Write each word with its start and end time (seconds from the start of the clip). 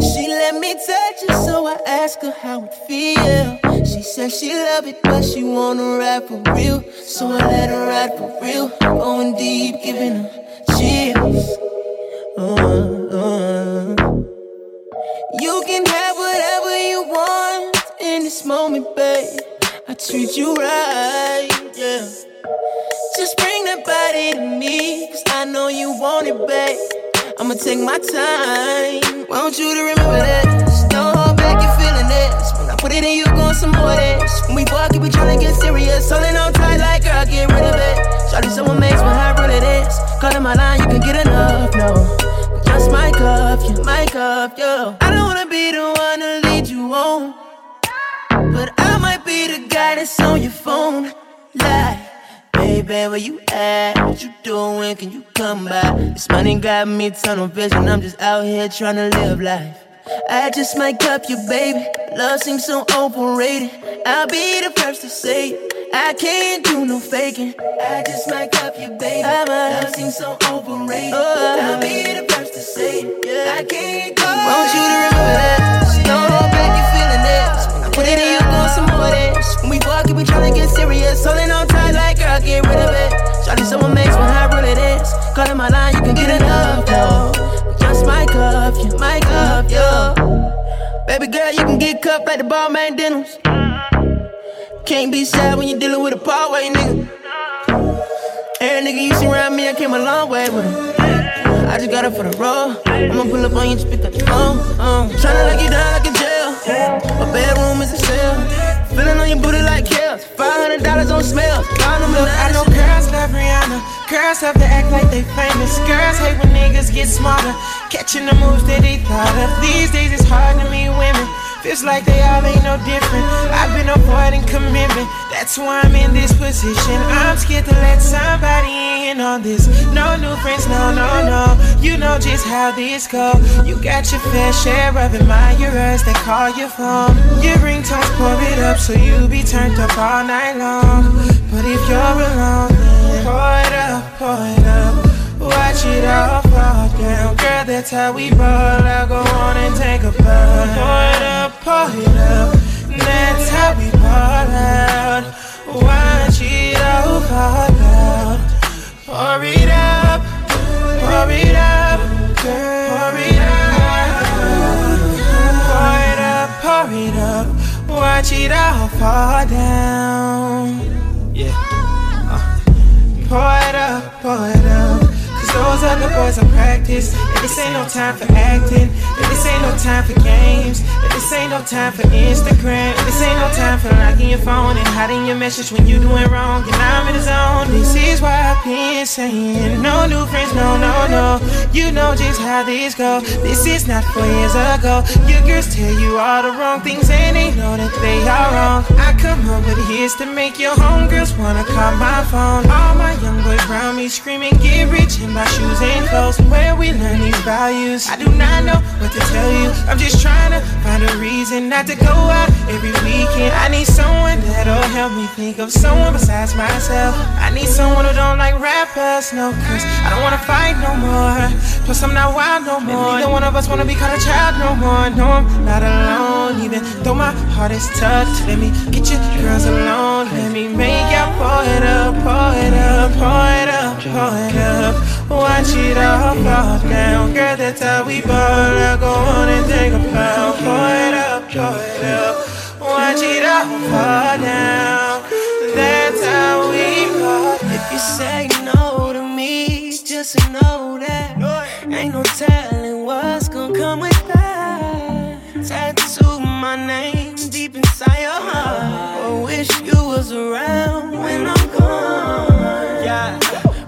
She 0.00 0.28
let 0.28 0.54
me 0.54 0.72
touch 0.72 1.22
it, 1.28 1.34
so 1.44 1.66
I 1.66 1.78
asked 1.86 2.22
her 2.22 2.34
how 2.42 2.64
it 2.64 2.74
feel. 2.86 3.58
She 3.84 4.02
said 4.02 4.32
she 4.32 4.54
love 4.54 4.86
it, 4.86 5.02
but 5.02 5.22
she 5.22 5.44
wanna 5.44 5.98
ride 5.98 6.26
for 6.28 6.42
real. 6.54 6.82
So 6.92 7.26
I 7.26 7.38
let 7.46 7.68
her 7.68 7.86
ride 7.86 8.16
for 8.16 8.38
real. 8.42 8.68
Going 8.80 9.36
deep, 9.36 9.82
giving 9.84 10.24
her 10.24 10.30
chills. 10.78 11.58
Uh, 12.38 12.80
uh. 13.16 13.96
You 15.40 15.62
can 15.66 15.84
have 15.86 16.19
this 18.30 18.44
moment, 18.44 18.86
babe. 18.94 19.40
I 19.88 19.94
treat 19.94 20.36
you 20.36 20.54
right, 20.54 21.50
yeah. 21.74 22.06
Just 23.16 23.36
bring 23.36 23.64
that 23.66 23.82
body 23.82 24.38
to 24.38 24.46
me, 24.56 25.10
cause 25.10 25.24
I 25.34 25.44
know 25.46 25.66
you 25.66 25.90
want 25.98 26.28
it, 26.28 26.38
babe. 26.46 26.78
I'ma 27.40 27.54
take 27.54 27.80
my 27.80 27.98
time. 27.98 29.26
Want 29.26 29.58
you 29.58 29.74
to 29.74 29.82
remember 29.82 30.22
this. 30.22 30.84
Don't 30.94 31.10
hold 31.18 31.38
back 31.38 31.58
your 31.58 31.74
feeling 31.74 32.06
this. 32.06 32.54
When 32.54 32.70
I 32.70 32.76
put 32.78 32.92
it 32.92 33.02
in 33.02 33.18
you, 33.18 33.26
going 33.34 33.54
some 33.54 33.72
more 33.72 33.98
this. 33.98 34.46
When 34.46 34.54
we 34.54 34.64
walk, 34.70 34.92
we 34.92 35.10
tryna 35.10 35.40
get 35.40 35.56
serious. 35.56 36.08
Holding 36.08 36.36
on 36.36 36.52
tight 36.52 36.78
like 36.78 37.02
girl, 37.02 37.26
get 37.26 37.50
rid 37.50 37.66
of 37.66 37.74
it. 37.74 37.96
Shawty, 38.30 38.50
someone 38.54 38.78
makes 38.78 39.02
me 39.02 39.10
how 39.10 39.34
real 39.42 39.50
it 39.50 39.66
is. 39.66 39.90
Calling 40.20 40.44
my 40.44 40.54
line, 40.54 40.78
you 40.78 40.86
can 40.86 41.00
get 41.00 41.26
enough, 41.26 41.74
no. 41.74 41.98
Just 42.62 42.92
my 42.92 43.10
cup, 43.10 43.58
yeah, 43.66 43.82
my 43.82 44.06
cup, 44.06 44.56
yo. 44.56 44.94
I 45.00 45.10
don't 45.10 45.26
wanna 45.26 45.50
be 45.50 45.72
the 45.72 45.82
one 45.98 46.22
that's 50.00 50.18
on 50.20 50.40
your 50.40 50.50
phone. 50.50 51.12
Like, 51.54 51.98
baby, 52.54 52.88
where 52.88 53.16
you 53.18 53.38
at? 53.52 54.02
What 54.02 54.22
you 54.22 54.32
doing? 54.42 54.96
Can 54.96 55.12
you 55.12 55.22
come 55.34 55.66
by? 55.66 55.92
This 56.14 56.26
money 56.30 56.58
got 56.58 56.88
me 56.88 57.10
tunnel 57.10 57.48
vision. 57.48 57.86
I'm 57.86 58.00
just 58.00 58.18
out 58.18 58.44
here 58.46 58.66
trying 58.70 58.96
to 58.96 59.08
live 59.18 59.42
life. 59.42 59.76
I 60.30 60.50
just 60.54 60.78
might 60.78 60.98
cup 60.98 61.24
you, 61.28 61.36
baby. 61.48 61.84
Love 62.16 62.40
seems 62.40 62.64
so 62.64 62.86
overrated. 62.96 63.70
I'll 64.06 64.26
be 64.26 64.62
the 64.62 64.72
first 64.80 65.02
to 65.02 65.10
say 65.10 65.50
it. 65.50 65.74
I 65.92 66.14
can't 66.14 66.64
do 66.64 66.86
no 66.86 66.98
faking. 66.98 67.52
I 67.58 68.02
just 68.06 68.26
might 68.30 68.52
cup 68.52 68.74
you, 68.80 68.88
baby. 68.98 69.22
Love 69.22 69.94
seems 69.94 70.16
so 70.16 70.38
overrated. 70.50 71.12
I'll 71.12 71.78
be 71.78 72.04
the 72.04 72.26
first 72.32 72.54
to 72.54 72.60
say 72.60 73.02
it. 73.02 73.26
Yeah. 73.26 73.58
I 73.58 73.64
can't 73.64 74.16
do 74.16 74.22
Want 74.24 74.74
you 74.74 74.80
to 74.80 74.96
remember 74.96 75.32
that. 75.36 75.59
We 80.20 80.26
tryna 80.26 80.54
get 80.54 80.68
serious. 80.68 81.24
Holding 81.24 81.50
on 81.50 81.66
tight 81.66 81.92
like 81.92 82.18
girl, 82.18 82.40
get 82.40 82.66
rid 82.66 82.76
of 82.76 82.92
it. 82.92 83.12
Shawty, 83.44 83.64
someone 83.64 83.94
makes 83.94 84.14
me 84.14 84.26
how 84.36 84.50
real 84.52 84.64
it 84.64 84.76
is. 84.76 85.08
Calling 85.34 85.56
my 85.56 85.68
line, 85.68 85.94
you 85.94 86.02
can 86.02 86.14
get 86.14 86.28
enough, 86.40 86.86
no. 86.88 87.32
Just 87.80 88.04
my 88.04 88.26
cup, 88.26 88.74
yeah, 88.76 88.98
my 88.98 89.20
cup, 89.20 89.70
yo. 89.70 90.14
Baby 91.06 91.26
girl, 91.28 91.50
you 91.52 91.64
can 91.64 91.78
get 91.78 92.02
cuffed 92.02 92.26
like 92.26 92.38
the 92.38 92.44
ball 92.44 92.68
man 92.68 92.96
denims. 92.96 93.38
Can't 94.84 95.10
be 95.10 95.24
sad 95.24 95.56
when 95.56 95.68
you're 95.68 95.78
dealing 95.78 96.02
with 96.02 96.12
a 96.12 96.18
Parkway 96.18 96.68
nigga. 96.68 97.08
Every 98.60 98.92
nigga 98.92 99.02
you 99.08 99.14
see 99.14 99.26
around 99.26 99.56
me, 99.56 99.68
I 99.70 99.72
came 99.72 99.94
a 99.94 99.98
long 99.98 100.28
way 100.28 100.50
with 100.50 100.64
him. 100.64 100.90
I 101.70 101.78
just 101.78 101.90
got 101.90 102.04
it 102.04 102.10
for 102.10 102.24
the 102.28 102.36
road. 102.36 102.76
I'ma 102.84 103.22
pull 103.22 103.46
up 103.46 103.54
on 103.54 103.70
you, 103.70 103.76
just 103.76 103.88
pick 103.88 104.04
up 104.04 104.12
the 104.12 104.20
phone. 104.26 104.58
Um, 104.80 105.08
tryna 105.16 105.48
lock 105.48 105.62
you 105.62 105.70
down 105.70 105.92
like 105.96 106.06
a 106.10 106.12
jail. 106.18 106.50
My 107.18 107.32
bedroom 107.32 107.80
is 107.80 107.92
a 107.94 107.98
cell. 107.98 108.69
Feeling 108.90 109.18
on 109.18 109.28
your 109.28 109.38
booty 109.38 109.62
like 109.62 109.86
kills. 109.86 110.24
$500 110.34 110.82
on 111.14 111.22
smells. 111.22 111.66
Found 111.78 112.02
them 112.02 112.12
Look, 112.12 112.26
I 112.26 112.50
know 112.50 112.64
girls 112.66 113.06
love 113.14 113.30
Rihanna. 113.30 113.78
Girls 114.10 114.40
have 114.40 114.58
to 114.58 114.66
act 114.66 114.90
like 114.90 115.08
they 115.10 115.22
famous. 115.38 115.78
Girls 115.86 116.18
hate 116.18 116.38
when 116.42 116.50
niggas 116.50 116.92
get 116.92 117.06
smarter. 117.06 117.54
Catching 117.88 118.26
the 118.26 118.34
moves 118.34 118.66
that 118.66 118.82
they 118.82 118.98
thought 119.06 119.30
of. 119.38 119.48
These 119.62 119.90
days 119.92 120.12
it's 120.12 120.26
hard 120.26 120.58
to 120.58 120.66
meet 120.70 120.90
women. 120.90 121.26
Feels 121.62 121.84
like 121.84 122.04
they 122.04 122.18
all 122.24 122.40
ain't 122.40 122.64
no 122.64 122.80
different. 122.88 123.24
I've 123.52 123.68
been 123.76 123.92
avoiding 123.92 124.42
commitment. 124.48 125.06
That's 125.30 125.58
why 125.58 125.82
I'm 125.84 125.94
in 125.94 126.14
this 126.14 126.32
position. 126.32 126.96
I'm 127.20 127.36
scared 127.36 127.66
to 127.66 127.76
let 127.84 128.00
somebody 128.00 129.12
in 129.12 129.20
on 129.20 129.42
this. 129.42 129.68
No 129.92 130.16
new 130.16 130.34
friends, 130.40 130.66
no, 130.66 130.90
no, 130.90 131.08
no. 131.22 131.44
You 131.80 131.96
know 131.96 132.18
just 132.18 132.46
how 132.46 132.72
this 132.72 133.06
go. 133.06 133.32
You 133.64 133.82
got 133.82 134.10
your 134.12 134.20
fair 134.20 134.52
share 134.52 134.90
of 134.90 135.14
admirers 135.14 136.04
that 136.04 136.20
call 136.24 136.50
your 136.56 136.68
phone. 136.68 137.16
Your 137.42 137.56
ringtones 137.56 138.10
pour 138.16 138.36
it 138.52 138.58
up 138.58 138.78
so 138.78 138.92
you 138.92 139.26
be 139.28 139.42
turned 139.42 139.78
up 139.78 139.96
all 139.96 140.24
night 140.24 140.56
long. 140.56 141.04
But 141.50 141.64
if 141.64 141.80
you're 141.88 141.98
alone, 141.98 142.72
then 142.76 143.24
pour 143.24 143.52
it 143.64 143.72
up, 143.72 144.18
pour 144.18 144.36
it 144.44 144.66
up. 144.66 145.10
Watch 145.40 145.86
it 145.86 146.04
all 146.04 146.42
fall 146.42 146.88
down, 147.00 147.34
girl. 147.36 147.64
That's 147.64 147.90
how 147.90 148.12
we 148.12 148.28
ball. 148.30 148.84
I'll 148.84 149.08
go 149.08 149.16
on 149.16 149.56
and 149.56 149.74
take 149.74 150.02
a 150.02 150.12
bite. 150.12 150.76
Pour 150.76 151.00
it 151.16 151.22
up, 151.22 151.50
pour 151.64 151.88
it 151.96 152.16
up. 152.16 152.54
That's 152.88 153.48
how 153.48 153.72
we 153.78 153.90
ball 153.92 154.50
out. 154.52 155.24
Watch 155.66 156.40
it 156.42 156.76
all 156.76 157.20
fall 157.22 157.72
out. 157.72 158.38
Pour 159.06 159.42
it 159.44 159.70
up, 159.70 160.20
it 161.30 161.56
up, 161.56 162.00
up, 162.40 162.80
pour 162.90 163.18
it 166.06 166.20
up, 166.20 166.50
pour 166.62 166.90
it 166.92 167.16
up. 167.16 167.46
Watch 167.88 168.32
it 168.32 168.52
all 168.52 168.88
fall 168.88 169.46
down. 169.46 171.34
Yeah. 171.34 171.52
Uh. 172.30 172.60
Pour 173.28 173.58
it 173.68 173.74
up, 173.74 174.22
pour 174.22 174.46
it 174.48 174.64
up. 174.66 175.09
Those 175.52 175.82
other 175.82 176.08
boys 176.14 176.38
are 176.38 176.48
practice. 176.50 177.14
And 177.14 177.38
this 177.42 177.58
ain't 177.58 177.72
no 177.72 177.84
time 177.88 178.16
for 178.16 178.30
acting. 178.32 178.88
And 178.88 179.26
this 179.30 179.46
ain't 179.46 179.62
no 179.62 179.72
time 179.76 180.04
for 180.04 180.18
games. 180.20 180.80
And 180.80 181.10
this 181.12 181.32
ain't 181.32 181.50
no 181.50 181.60
time 181.62 181.92
for 181.92 182.02
Instagram. 182.02 182.94
And 182.96 183.06
this 183.06 183.20
ain't 183.22 183.38
no 183.38 183.50
time 183.54 183.78
for 183.78 183.90
locking 183.90 184.30
your 184.30 184.38
phone 184.38 184.76
and 184.76 184.86
hiding 184.88 185.26
your 185.26 185.36
message 185.36 185.72
when 185.72 185.86
you 185.86 185.98
doing 185.98 186.28
wrong. 186.30 186.62
And 186.62 186.74
I'm 186.74 187.08
in 187.08 187.14
the 187.16 187.22
zone. 187.22 187.70
This 187.70 187.94
is 187.94 188.20
why 188.20 188.36
I've 188.50 188.62
been 188.64 189.06
saying 189.06 189.82
no 189.82 190.06
new 190.06 190.24
friends, 190.26 190.54
no, 190.54 190.76
no, 190.76 191.06
no. 191.08 191.26
You 191.72 191.90
know 191.92 192.14
just 192.14 192.40
how 192.40 192.62
this 192.64 192.94
go. 192.94 193.20
This 193.42 193.66
is 193.66 193.88
not 193.88 194.04
four 194.04 194.26
years 194.26 194.54
ago. 194.54 195.02
Your 195.26 195.42
girls 195.42 195.74
tell 195.74 195.92
you 195.98 196.18
all 196.18 196.42
the 196.42 196.52
wrong 196.58 196.80
things 196.80 197.08
and 197.10 197.36
they 197.36 197.50
know 197.56 197.76
that 197.76 197.92
they 198.00 198.20
are 198.28 198.48
wrong. 198.52 198.84
I 198.98 199.16
come 199.18 199.48
up 199.48 199.64
with 199.64 199.80
hits 199.88 200.14
to 200.16 200.26
make 200.26 200.58
your 200.58 200.74
homegirls 200.74 201.36
wanna 201.38 201.64
call 201.64 201.92
my 201.96 202.24
phone. 202.30 202.66
All 202.70 202.94
my 202.94 203.14
young 203.22 203.42
boys 203.42 203.64
around 203.68 203.96
me 203.96 204.08
screaming, 204.08 204.54
get 204.58 204.90
rich 204.90 205.20
and 205.20 205.32
buy 205.40 205.48
shoes 205.56 205.80
and 205.80 206.04
clothes. 206.08 206.36
Where 206.52 206.76
we 206.76 206.92
learn 206.92 207.20
these 207.20 207.40
values, 207.40 208.08
I 208.08 208.16
do 208.16 208.28
not 208.36 208.64
know 208.68 208.78
what 209.00 209.10
to 209.16 209.20
tell 209.32 209.50
you. 209.60 209.70
I'm 209.88 209.96
just 209.96 210.20
trying 210.20 210.52
to 210.52 210.60
find 210.84 211.00
a 211.02 211.12
reason 211.16 211.68
not 211.68 211.86
to 211.86 211.96
go 211.96 212.12
out 212.12 212.50
every 212.68 212.92
weekend. 213.08 213.52
I 213.64 213.68
need 213.68 213.86
someone 213.86 214.36
that'll 214.52 214.88
help 214.92 215.12
me 215.16 215.26
think 215.38 215.58
of 215.58 215.72
someone 215.72 216.12
besides 216.12 216.54
myself. 216.54 217.14
I 217.40 217.48
need 217.54 217.68
someone 217.68 218.04
who 218.04 218.12
don't 218.12 218.36
like 218.36 218.56
rappers, 218.60 219.32
no, 219.32 219.52
cause 219.64 219.84
I 220.04 220.12
don't 220.12 220.22
wanna 220.26 220.42
fight 220.52 220.76
no 220.84 220.92
more. 221.08 221.40
Plus, 221.86 222.02
I'm 222.04 222.12
not 222.12 222.34
wild 222.34 222.66
no 222.66 222.76
more. 222.80 223.16
Neither 223.16 223.30
one 223.30 223.44
of 223.44 223.56
us 223.56 223.66
wanna 223.68 223.86
be 223.86 223.94
called 223.94 224.12
a 224.12 224.20
child 224.20 224.60
no 224.60 224.70
more. 224.76 225.08
No, 225.20 225.26
I'm 225.40 225.46
not 225.64 225.82
alone, 225.82 226.60
even 226.64 226.80
though 227.02 227.14
my 227.14 227.32
heart 227.56 227.72
is 227.72 227.86
touched. 227.98 228.36
Let 228.46 228.58
me 228.58 228.70
get 228.92 229.08
you 229.10 229.18
girls 229.40 229.64
alone. 229.64 230.28
Let 230.36 230.52
me 230.52 230.68
make 230.68 231.08
y'all 231.14 231.32
pour 231.40 231.64
it 231.76 231.84
up, 231.96 232.12
pour 232.24 232.52
it 232.66 232.74
up, 232.76 233.08
pour 233.20 233.46
it 233.62 233.68
up, 233.80 233.94
pour 234.04 234.32
it 234.46 234.56
up. 234.56 235.29
Watch 235.30 235.74
it 235.76 235.96
all 235.96 236.34
fall 236.34 236.78
down, 236.88 237.32
girl. 237.32 237.56
That's 237.56 237.80
how 237.80 238.04
we 238.04 238.20
ball. 238.20 238.34
I'll 238.34 238.98
go 238.98 239.12
on 239.12 239.48
and 239.48 239.66
take 239.66 239.92
a 239.92 240.12
pound. 240.12 240.58
Pour 240.58 240.90
it 241.06 241.14
up, 241.14 241.42
pour 241.50 241.78
it 241.80 242.04
up. 242.04 242.80
Watch 242.80 243.22
it 243.22 243.44
all 243.44 243.78
fall 243.90 244.38
down. 244.38 245.22
That's 245.74 246.24
how 246.24 246.70
we 246.70 247.06
ball. 247.20 247.58
If 247.62 247.92
you 247.92 247.98
say 247.98 248.48
no 248.64 249.12
to 249.12 249.22
me, 249.22 249.90
just 249.92 250.36
know 250.50 250.98
that 250.98 251.20
ain't 251.92 252.14
no 252.14 252.22
telling 252.22 253.04
what's 253.04 253.48
gonna 253.48 253.78
come 253.78 254.00
with 254.00 254.26
that. 254.28 255.38
Tattoo 255.66 256.40
my 256.40 256.76
name 256.76 257.34
deep 257.50 257.76
inside 257.76 258.22
your 258.22 258.40
heart. 258.48 258.80
I 259.24 259.42
wish 259.44 259.70
you 259.80 260.02
was 260.12 260.32
around 260.32 261.12
when 261.12 261.46
I'm 261.46 261.78
gone. 261.78 263.04
Yeah, 263.04 263.38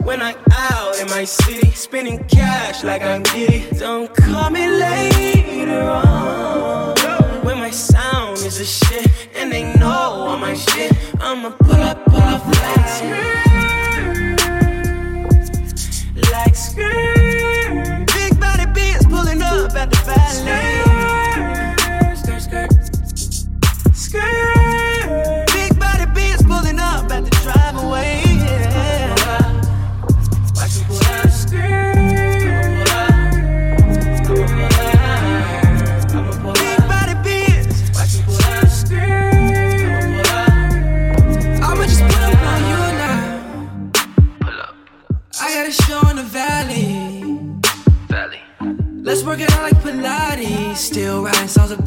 when 0.05 0.21
I'm 0.21 0.52
out 0.71 0.99
in 1.01 1.09
my 1.09 1.25
city, 1.25 1.71
spending 1.73 2.19
cash 2.25 2.85
like 2.85 3.03
I'm 3.03 3.23
giddy. 3.23 3.65
Don't 3.79 4.15
call 4.15 4.51
me 4.51 4.69
later 4.69 5.81
on. 5.83 6.97
When 7.45 7.59
my 7.59 7.71
sound 7.71 8.39
is 8.39 8.61
a 8.61 8.65
shit 8.65 9.09
and 9.35 9.51
they 9.51 9.65
know 9.79 9.89
all 10.27 10.39
my 10.39 10.55
shit, 10.55 10.93
I'ma 11.21 11.51
pull 11.51 11.83
up, 11.91 12.05
pull 12.07 12.21
up 12.21 12.45
like 12.47 12.89
skirt, 12.99 14.39
like 16.33 16.55
skirt. 16.55 18.07
Big 18.15 18.39
body 18.41 18.67
bitch 18.77 19.03
pulling 19.11 19.43
up 19.43 19.75
at 19.75 19.91
the 19.91 19.97
valley. 20.07 20.92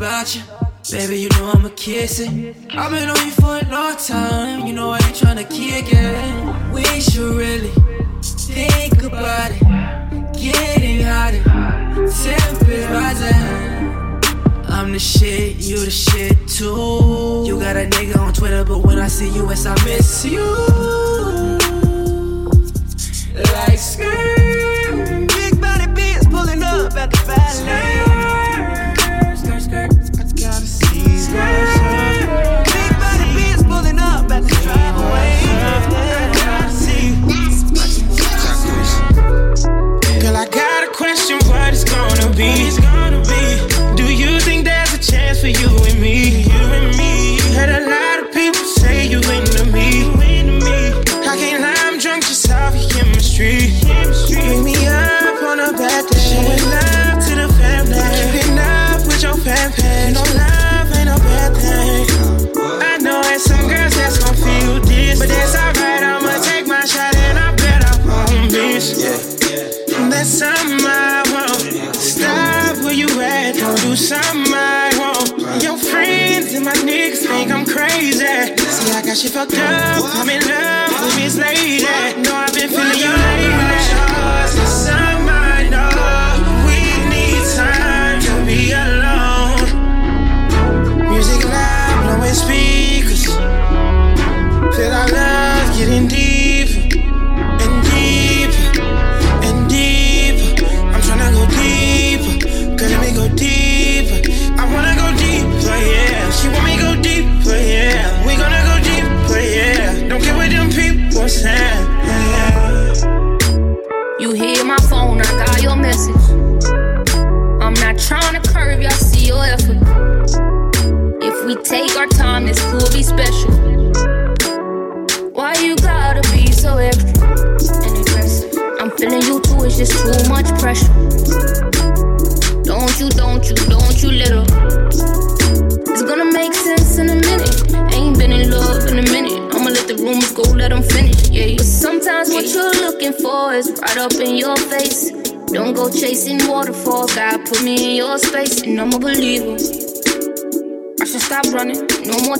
about 0.05 0.35
you. 0.35 0.43
Baby, 0.91 1.21
you 1.21 1.29
know 1.29 1.51
I'ma 1.55 1.69
kiss 1.75 2.19
it. 2.19 2.29
I've 2.77 2.91
been 2.91 3.09
on 3.09 3.25
you 3.25 3.31
for 3.31 3.57
a 3.57 3.65
long 3.71 3.95
time. 3.97 4.67
You 4.67 4.73
know 4.73 4.91
I 4.91 4.97
ain't 4.97 5.15
tryna 5.15 5.49
kick 5.49 5.87
it. 5.89 6.73
We 6.75 6.83
should 7.01 7.35
really 7.35 7.71
think 8.21 9.01
about 9.01 9.49
it. 9.51 9.61
Getting 10.37 11.01
hotter, 11.01 11.41
temper 12.21 12.71
is 12.71 12.85
rising. 12.93 13.33
I'm 14.69 14.91
the 14.91 14.99
shit, 14.99 15.55
you 15.55 15.79
the 15.83 15.89
shit 15.89 16.37
too. 16.49 17.43
You 17.47 17.59
got 17.59 17.75
a 17.75 17.89
nigga 17.89 18.19
on 18.19 18.31
Twitter, 18.31 18.63
but 18.63 18.85
when 18.85 18.99
I 18.99 19.07
see 19.07 19.31
you, 19.33 19.49
it's 19.49 19.65
I 19.65 19.73
miss 19.85 20.23
you. 20.23 20.45
Like 23.55 23.79
skirt, 23.79 25.27
big 25.29 25.59
body 25.59 25.87
bitch 25.97 26.29
pulling 26.29 26.61
up 26.61 26.93
at 26.93 27.09
the 27.09 27.23
ballet. 27.25 28.04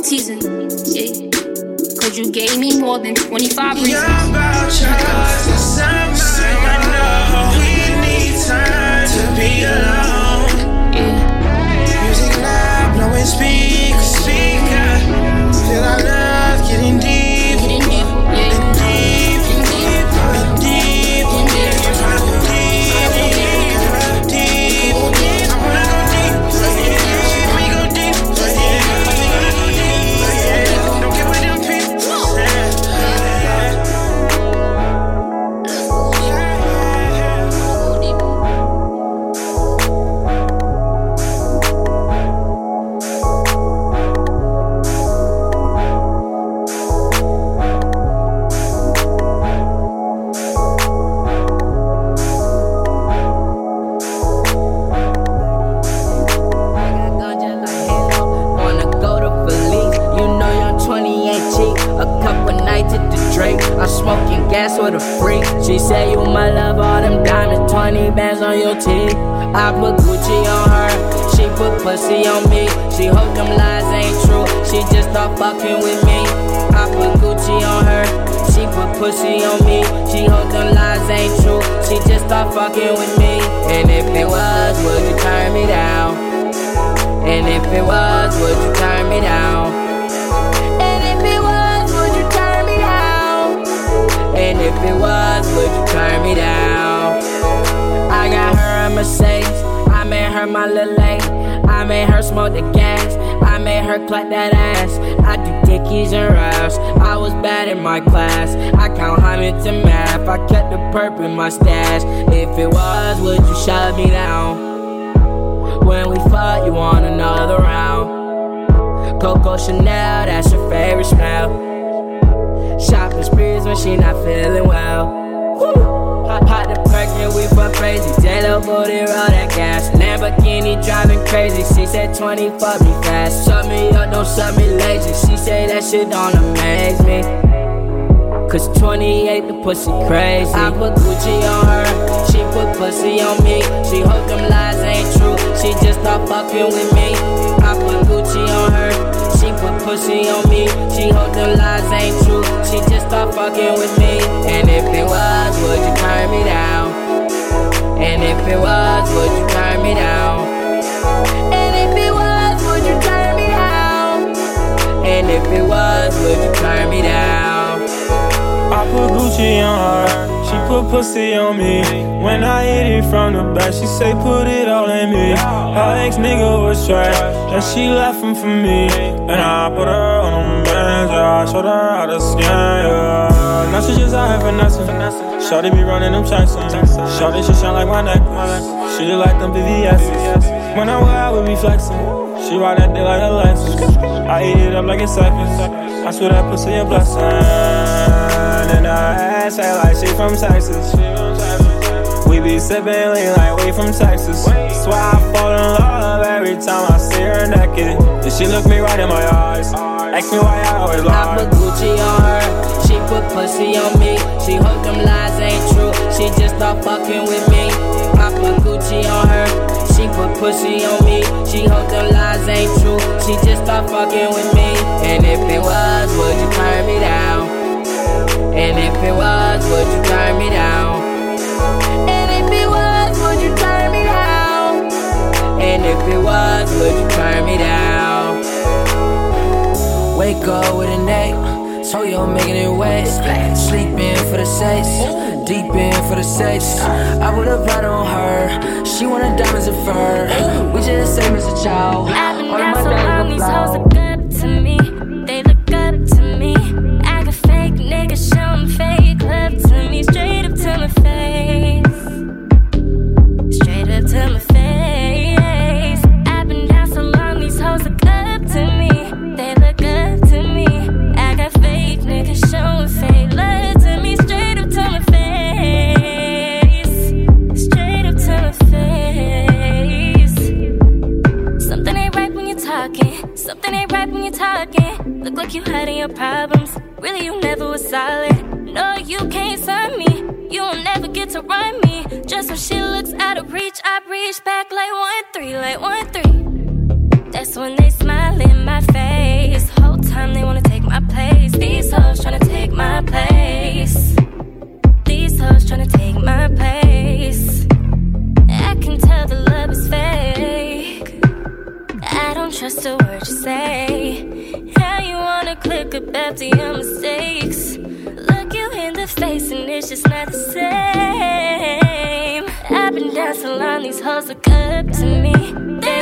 teasing. 0.05 0.41
Yeah. 0.93 1.29
Cause 1.99 2.17
you 2.17 2.31
gave 2.31 2.59
me 2.59 2.79
more 2.79 2.99
than 2.99 3.15
25 3.15 3.77
reasons. 3.77 5.64
would 95.53 95.71
you 95.71 95.85
turn 95.93 96.23
me 96.23 96.35
down? 96.35 97.21
I 98.11 98.29
got 98.29 98.55
her 98.55 98.87
a 98.87 98.89
Mercedes, 98.89 99.61
I 99.89 100.03
made 100.03 100.31
her 100.31 100.47
my 100.47 100.67
little 100.67 100.95
lady. 100.95 101.25
I 101.67 101.83
made 101.83 102.07
her 102.09 102.21
smoke 102.21 102.53
the 102.53 102.61
gas, 102.71 103.15
I 103.43 103.57
made 103.57 103.83
her 103.83 104.05
clap 104.07 104.29
that 104.29 104.53
ass. 104.53 104.91
I 105.25 105.35
do 105.37 105.51
dickies 105.65 106.13
and 106.13 106.33
raps, 106.33 106.77
I 106.77 107.17
was 107.17 107.33
bad 107.33 107.67
in 107.67 107.83
my 107.83 107.99
class. 107.99 108.55
I 108.75 108.87
count 108.95 109.21
hundreds 109.21 109.65
in 109.65 109.83
math, 109.83 110.27
I 110.27 110.37
kept 110.47 110.71
the 110.71 110.77
perp 110.93 111.19
in 111.19 111.35
my 111.35 111.49
stash. 111.49 112.03
If 112.33 112.57
it 112.57 112.67
was, 112.67 113.19
would 113.21 113.39
you 113.39 113.55
shut 113.65 113.95
me 113.97 114.07
down? 114.07 115.83
When 115.85 116.09
we 116.09 116.15
fought, 116.29 116.65
you 116.65 116.73
want 116.73 117.05
another 117.05 117.57
round. 117.57 119.21
Coco 119.21 119.57
Chanel, 119.57 120.25
that's 120.25 120.51
your 120.51 120.69
favorite 120.69 121.05
smell. 121.05 122.79
Shopping 122.79 123.23
sprees 123.23 123.63
when 123.63 123.75
she 123.75 123.95
not 123.95 124.15
feeling 124.23 124.67
well. 124.67 125.24
Pop, 125.59 126.45
pop 126.47 126.67
the 126.67 126.75
perk 126.89 127.09
and 127.23 127.33
we 127.33 127.47
for 127.47 127.71
crazy. 127.77 128.09
J-Lo 128.21 128.59
booty 128.59 128.99
roll 128.99 129.31
that 129.31 129.49
gas. 129.55 129.89
Lamborghini 129.91 130.83
driving 130.83 131.25
crazy. 131.27 131.63
She 131.73 131.85
said 131.85 132.15
20 132.15 132.49
fuck 132.59 132.81
me 132.81 132.91
fast. 133.03 133.45
Shut 133.45 133.67
me 133.67 133.89
up, 133.89 134.11
don't 134.11 134.27
shut 134.27 134.57
me 134.57 134.67
lazy. 134.67 135.13
She 135.27 135.37
say 135.37 135.67
that 135.67 135.83
shit 135.83 136.09
don't 136.09 136.35
amaze 136.35 137.01
me. 137.03 137.21
Cause 138.49 138.67
28 138.79 139.47
the 139.47 139.53
pussy 139.63 139.91
crazy. 140.07 140.53
I 140.53 140.71
put 140.71 140.93
Gucci 140.95 141.35
on 141.43 141.65
her, 141.65 141.85
she 142.27 142.39
put 142.53 142.77
pussy 142.77 143.19
on 143.21 143.43
me. 143.43 143.61
She 143.89 144.01
hope 144.01 144.27
them 144.27 144.49
lies 144.49 144.79
ain't 144.79 145.09
true. 145.17 145.37
She 145.55 145.73
just 145.85 146.01
not 146.03 146.27
fucking 146.27 146.67
with 146.67 146.93
me. 146.93 147.15
Put 149.65 149.81
pussy 149.81 150.29
on 150.29 150.47
me. 150.47 150.67
She 150.93 151.09
hope 151.09 151.33
them 151.33 151.57
lies 151.57 151.91
ain't 151.91 152.23
true. 152.23 152.43
She 152.69 152.77
just 152.87 153.07
start 153.07 153.33
fucking 153.33 153.73
with 153.73 153.97
me. 153.97 154.21
And 154.45 154.69
if 154.69 154.85
it 154.93 155.03
was, 155.03 155.53
would 155.63 155.81
you 155.81 155.95
turn 155.97 156.29
me 156.29 156.43
down? 156.43 156.93
And 157.97 158.21
if 158.21 158.47
it 158.47 158.59
was, 158.59 159.09
would 159.09 159.33
you 159.33 159.47
turn 159.49 159.81
me 159.81 159.95
down? 159.95 160.45
And 161.51 161.73
if 161.81 161.97
it 161.97 162.13
was, 162.13 162.61
would 162.61 162.85
you 162.85 163.01
turn 163.01 163.35
me 163.37 163.47
down? 163.47 164.35
And 165.03 165.31
if 165.31 165.45
it 165.47 165.65
was, 165.65 166.13
would 166.21 166.44
pussy 170.89 171.33
on 171.35 171.57
me. 171.57 171.81
When 172.23 172.43
I 172.43 172.63
hit 172.63 172.87
it 172.87 173.09
from 173.09 173.33
the 173.33 173.43
back, 173.53 173.73
she 173.73 173.85
say 173.85 174.13
put 174.13 174.47
it 174.47 174.67
all 174.67 174.89
in 174.89 175.11
me. 175.11 175.35
Her 175.37 175.95
ex 176.05 176.17
nigga 176.17 176.61
was 176.61 176.85
trash, 176.87 177.15
and 177.53 177.63
she 177.63 177.87
left 177.89 178.21
him 178.23 178.35
for 178.35 178.47
me. 178.47 178.87
And 178.89 179.41
I 179.41 179.69
put 179.69 179.87
her 179.87 180.19
on 180.21 180.63
the 180.63 180.71
manager. 180.71 181.23
I 181.41 181.45
showed 181.45 181.65
her 181.65 181.89
how 181.97 182.05
to 182.05 182.19
scan, 182.19 182.85
yeah. 182.85 183.71
Now 183.71 183.81
she 183.81 183.95
just 183.99 184.15
out 184.15 184.29
here 184.29 184.39
finessing. 184.39 184.85
Shorty 185.49 185.69
be 185.69 185.83
running 185.83 186.11
them 186.13 186.25
checks. 186.25 186.53
Shorty, 187.19 187.41
she 187.43 187.53
shine 187.53 187.73
like 187.73 187.87
my 187.87 188.01
necklace. 188.01 188.97
She 188.97 189.05
look 189.05 189.25
like 189.25 189.37
them 189.39 189.51
VVS's. 189.53 190.45
When 190.75 190.89
I 190.89 191.01
wear 191.01 191.15
out, 191.15 191.39
we 191.39 191.53
be 191.53 191.55
flexing. 191.55 191.95
She 192.47 192.57
ride 192.57 192.77
that 192.79 192.93
dick 192.93 193.03
like 193.03 193.21
a 193.21 193.29
Lexus. 193.29 193.97
I 194.27 194.43
eat 194.43 194.57
it 194.57 194.75
up 194.75 194.85
like 194.85 195.01
it's 195.01 195.13
seconds. 195.13 195.59
I 196.05 196.11
swear 196.11 196.29
that 196.29 196.49
pussy 196.51 196.73
a 196.73 196.85
blessing. 196.85 197.21
And 198.75 198.87
I 198.87 199.34
ass 199.45 199.59
act 199.59 199.77
like 199.85 199.95
she 200.01 200.09
from 200.17 200.33
Texas. 200.33 200.89
We 202.25 202.39
be 202.39 202.57
sippin' 202.57 203.13
lean 203.13 203.29
like 203.37 203.53
we 203.61 203.71
from 203.71 203.93
Texas. 203.93 204.43
Swear 204.43 204.97
I 204.97 205.21
fall 205.33 205.53
in 205.53 205.69
love 205.77 206.25
every 206.25 206.55
time 206.55 206.91
I 206.91 206.97
see 206.97 207.21
her 207.21 207.45
naked. 207.45 207.93
And 208.25 208.31
she 208.33 208.47
look 208.47 208.65
me 208.65 208.79
right 208.79 208.99
in 208.99 209.07
my 209.07 209.21
eyes. 209.21 209.71
Ask 209.73 210.31
me 210.31 210.39
why 210.39 210.61
I 210.65 210.77
always 210.77 211.03
lie. 211.03 211.13
I 211.13 211.37
put 211.37 211.49
Gucci 211.53 211.93
on 211.93 212.21
her. 212.25 212.41
She 212.87 212.95
put 213.05 213.23
pussy 213.33 213.77
on 213.77 213.93
me. 213.99 214.17
She 214.41 214.55
hope 214.57 214.81
them 214.81 215.05
lies 215.05 215.37
ain't 215.37 215.61
true. 215.73 215.93
She 216.09 216.25
just 216.41 216.55
start 216.55 216.83
fucking 216.83 217.25
with 217.29 217.45
me. 217.49 217.69
I 218.17 218.33
put 218.33 218.65
Gucci 218.65 219.05
on 219.05 219.27
her. 219.29 219.45
She 219.93 220.07
put 220.17 220.33
pussy 220.39 220.83
on 220.85 221.05
me. 221.05 221.21
She 221.45 221.67
hope 221.69 221.89
them 221.89 222.09
lies 222.11 222.47
ain't 222.49 222.73
true. 222.81 222.97
She 223.21 223.37
just 223.45 223.61
start 223.63 223.89
fucking 223.89 224.33
with 224.33 224.49
me. 224.55 224.73
And 225.05 225.23
if 225.23 225.39
it 225.53 225.61
was, 225.61 226.09
would 226.17 226.33
you 226.33 226.49
turn 226.57 226.87
me 226.87 226.99
down? 226.99 227.54
And 228.55 228.77
if 228.79 228.95
it 229.03 229.13
was, 229.13 229.65
would 229.69 229.87
you 229.87 230.03
turn 230.03 230.37
me 230.39 230.49
down? 230.49 231.01
And 232.09 232.31
if 232.31 232.51
it 232.51 232.67
was, 232.67 233.17
would 233.19 233.41
you 233.41 233.55
turn 233.55 233.91
me 233.91 234.03
down? 234.03 234.91
And 235.61 235.85
if 235.85 236.01
it 236.13 236.19
was, 236.19 236.71
would 236.79 236.93
you 236.93 237.07
turn 237.09 237.45
me 237.45 237.57
down? 237.57 238.43
Wake 240.17 240.47
up 240.47 240.75
with 240.77 240.89
a 240.89 240.97
neck, 241.03 241.85
so 241.85 242.03
you're 242.03 242.27
making 242.27 242.55
it 242.55 242.69
wet. 242.69 243.05
Sleeping 243.55 244.15
for 244.29 244.37
the 244.37 244.45
sex, 244.45 244.87
deep 245.47 245.73
in 245.73 245.93
for 246.07 246.15
the 246.15 246.23
sex. 246.23 246.79
I 246.79 247.33
put 247.33 247.47
a 247.47 247.57
pot 247.65 247.83
on 247.83 248.05
her, 248.05 248.85
she 248.85 249.05
wanted 249.05 249.37
diamonds 249.37 249.67
and 249.67 249.77
fur. 249.85 250.71
We 250.73 250.81
just 250.81 251.15
same 251.15 251.35
as 251.35 251.45
a 251.45 251.63
child. 251.63 252.09
I've 252.09 252.37
been 252.37 252.47
down 252.57 252.75
so 252.75 252.89
long, 252.91 253.29
these 253.29 253.43
hoes 253.43 253.75
Look 285.35 285.47
like 285.47 285.53
you 285.53 285.63
hiding 285.63 285.97
your 285.97 286.07
problems. 286.07 286.77
Really, 287.01 287.25
you 287.25 287.37
never 287.41 287.67
was 287.67 287.85
solid. 287.89 288.37
No, 288.73 288.95
you 288.95 289.17
can't 289.27 289.61
sign 289.61 289.97
me. 289.97 290.23
You'll 290.49 290.81
never 290.81 291.09
get 291.09 291.31
to 291.31 291.41
run 291.41 291.81
me. 291.81 292.05
Just 292.25 292.47
when 292.47 292.57
she 292.57 292.81
looks 292.81 293.11
out 293.19 293.37
of 293.37 293.51
reach, 293.51 293.77
I 293.83 293.99
reach 294.09 294.41
back 294.45 294.71
like 294.71 294.93
one 294.93 295.23
three, 295.33 295.57
like 295.57 295.81
one 295.81 296.05
three. 296.13 297.31
That's 297.31 297.57
when 297.57 297.75
they 297.75 297.89
smile 297.89 298.39
in 298.39 298.63
my 298.63 298.79
face. 298.79 299.67
Whole 299.71 299.97
time 299.97 300.33
they 300.33 300.45
wanna 300.45 300.61
take 300.61 300.83
my 300.83 301.01
place. 301.01 301.51
These 301.51 301.91
hoes 301.91 302.21
tryna 302.21 302.47
take 302.47 302.71
my 302.71 303.01
place. 303.01 304.15
These 305.03 305.37
hoes 305.37 305.65
tryna 305.65 305.91
take 305.91 306.15
my 306.15 306.47
place. 306.47 307.67
I 308.47 308.73
can 308.75 308.97
tell 308.99 309.27
the 309.27 309.41
love 309.51 309.71
is 309.71 309.85
fake. 309.89 311.19
I 312.03 312.33
don't 312.33 312.53
trust 312.57 312.85
a 312.85 312.95
word 312.95 313.27
you 313.27 313.35
say. 313.35 314.04
Wanna 315.63 315.85
click 315.85 316.15
after 316.15 316.45
your 316.45 316.77
mistakes? 316.77 317.77
Look 317.77 318.53
you 318.53 318.71
in 318.71 318.93
the 318.93 319.07
face 319.07 319.51
and 319.51 319.69
it's 319.69 319.89
just 319.89 320.07
not 320.07 320.31
the 320.31 320.37
same. 320.37 320.65
I've 322.69 322.93
been 322.93 323.11
so 323.35 323.57
long, 323.57 323.83
these 323.83 324.01
hoes 324.01 324.27
look 324.27 324.47
up 324.47 324.87
to 324.87 325.05
me. 325.05 325.33
They 325.81 326.01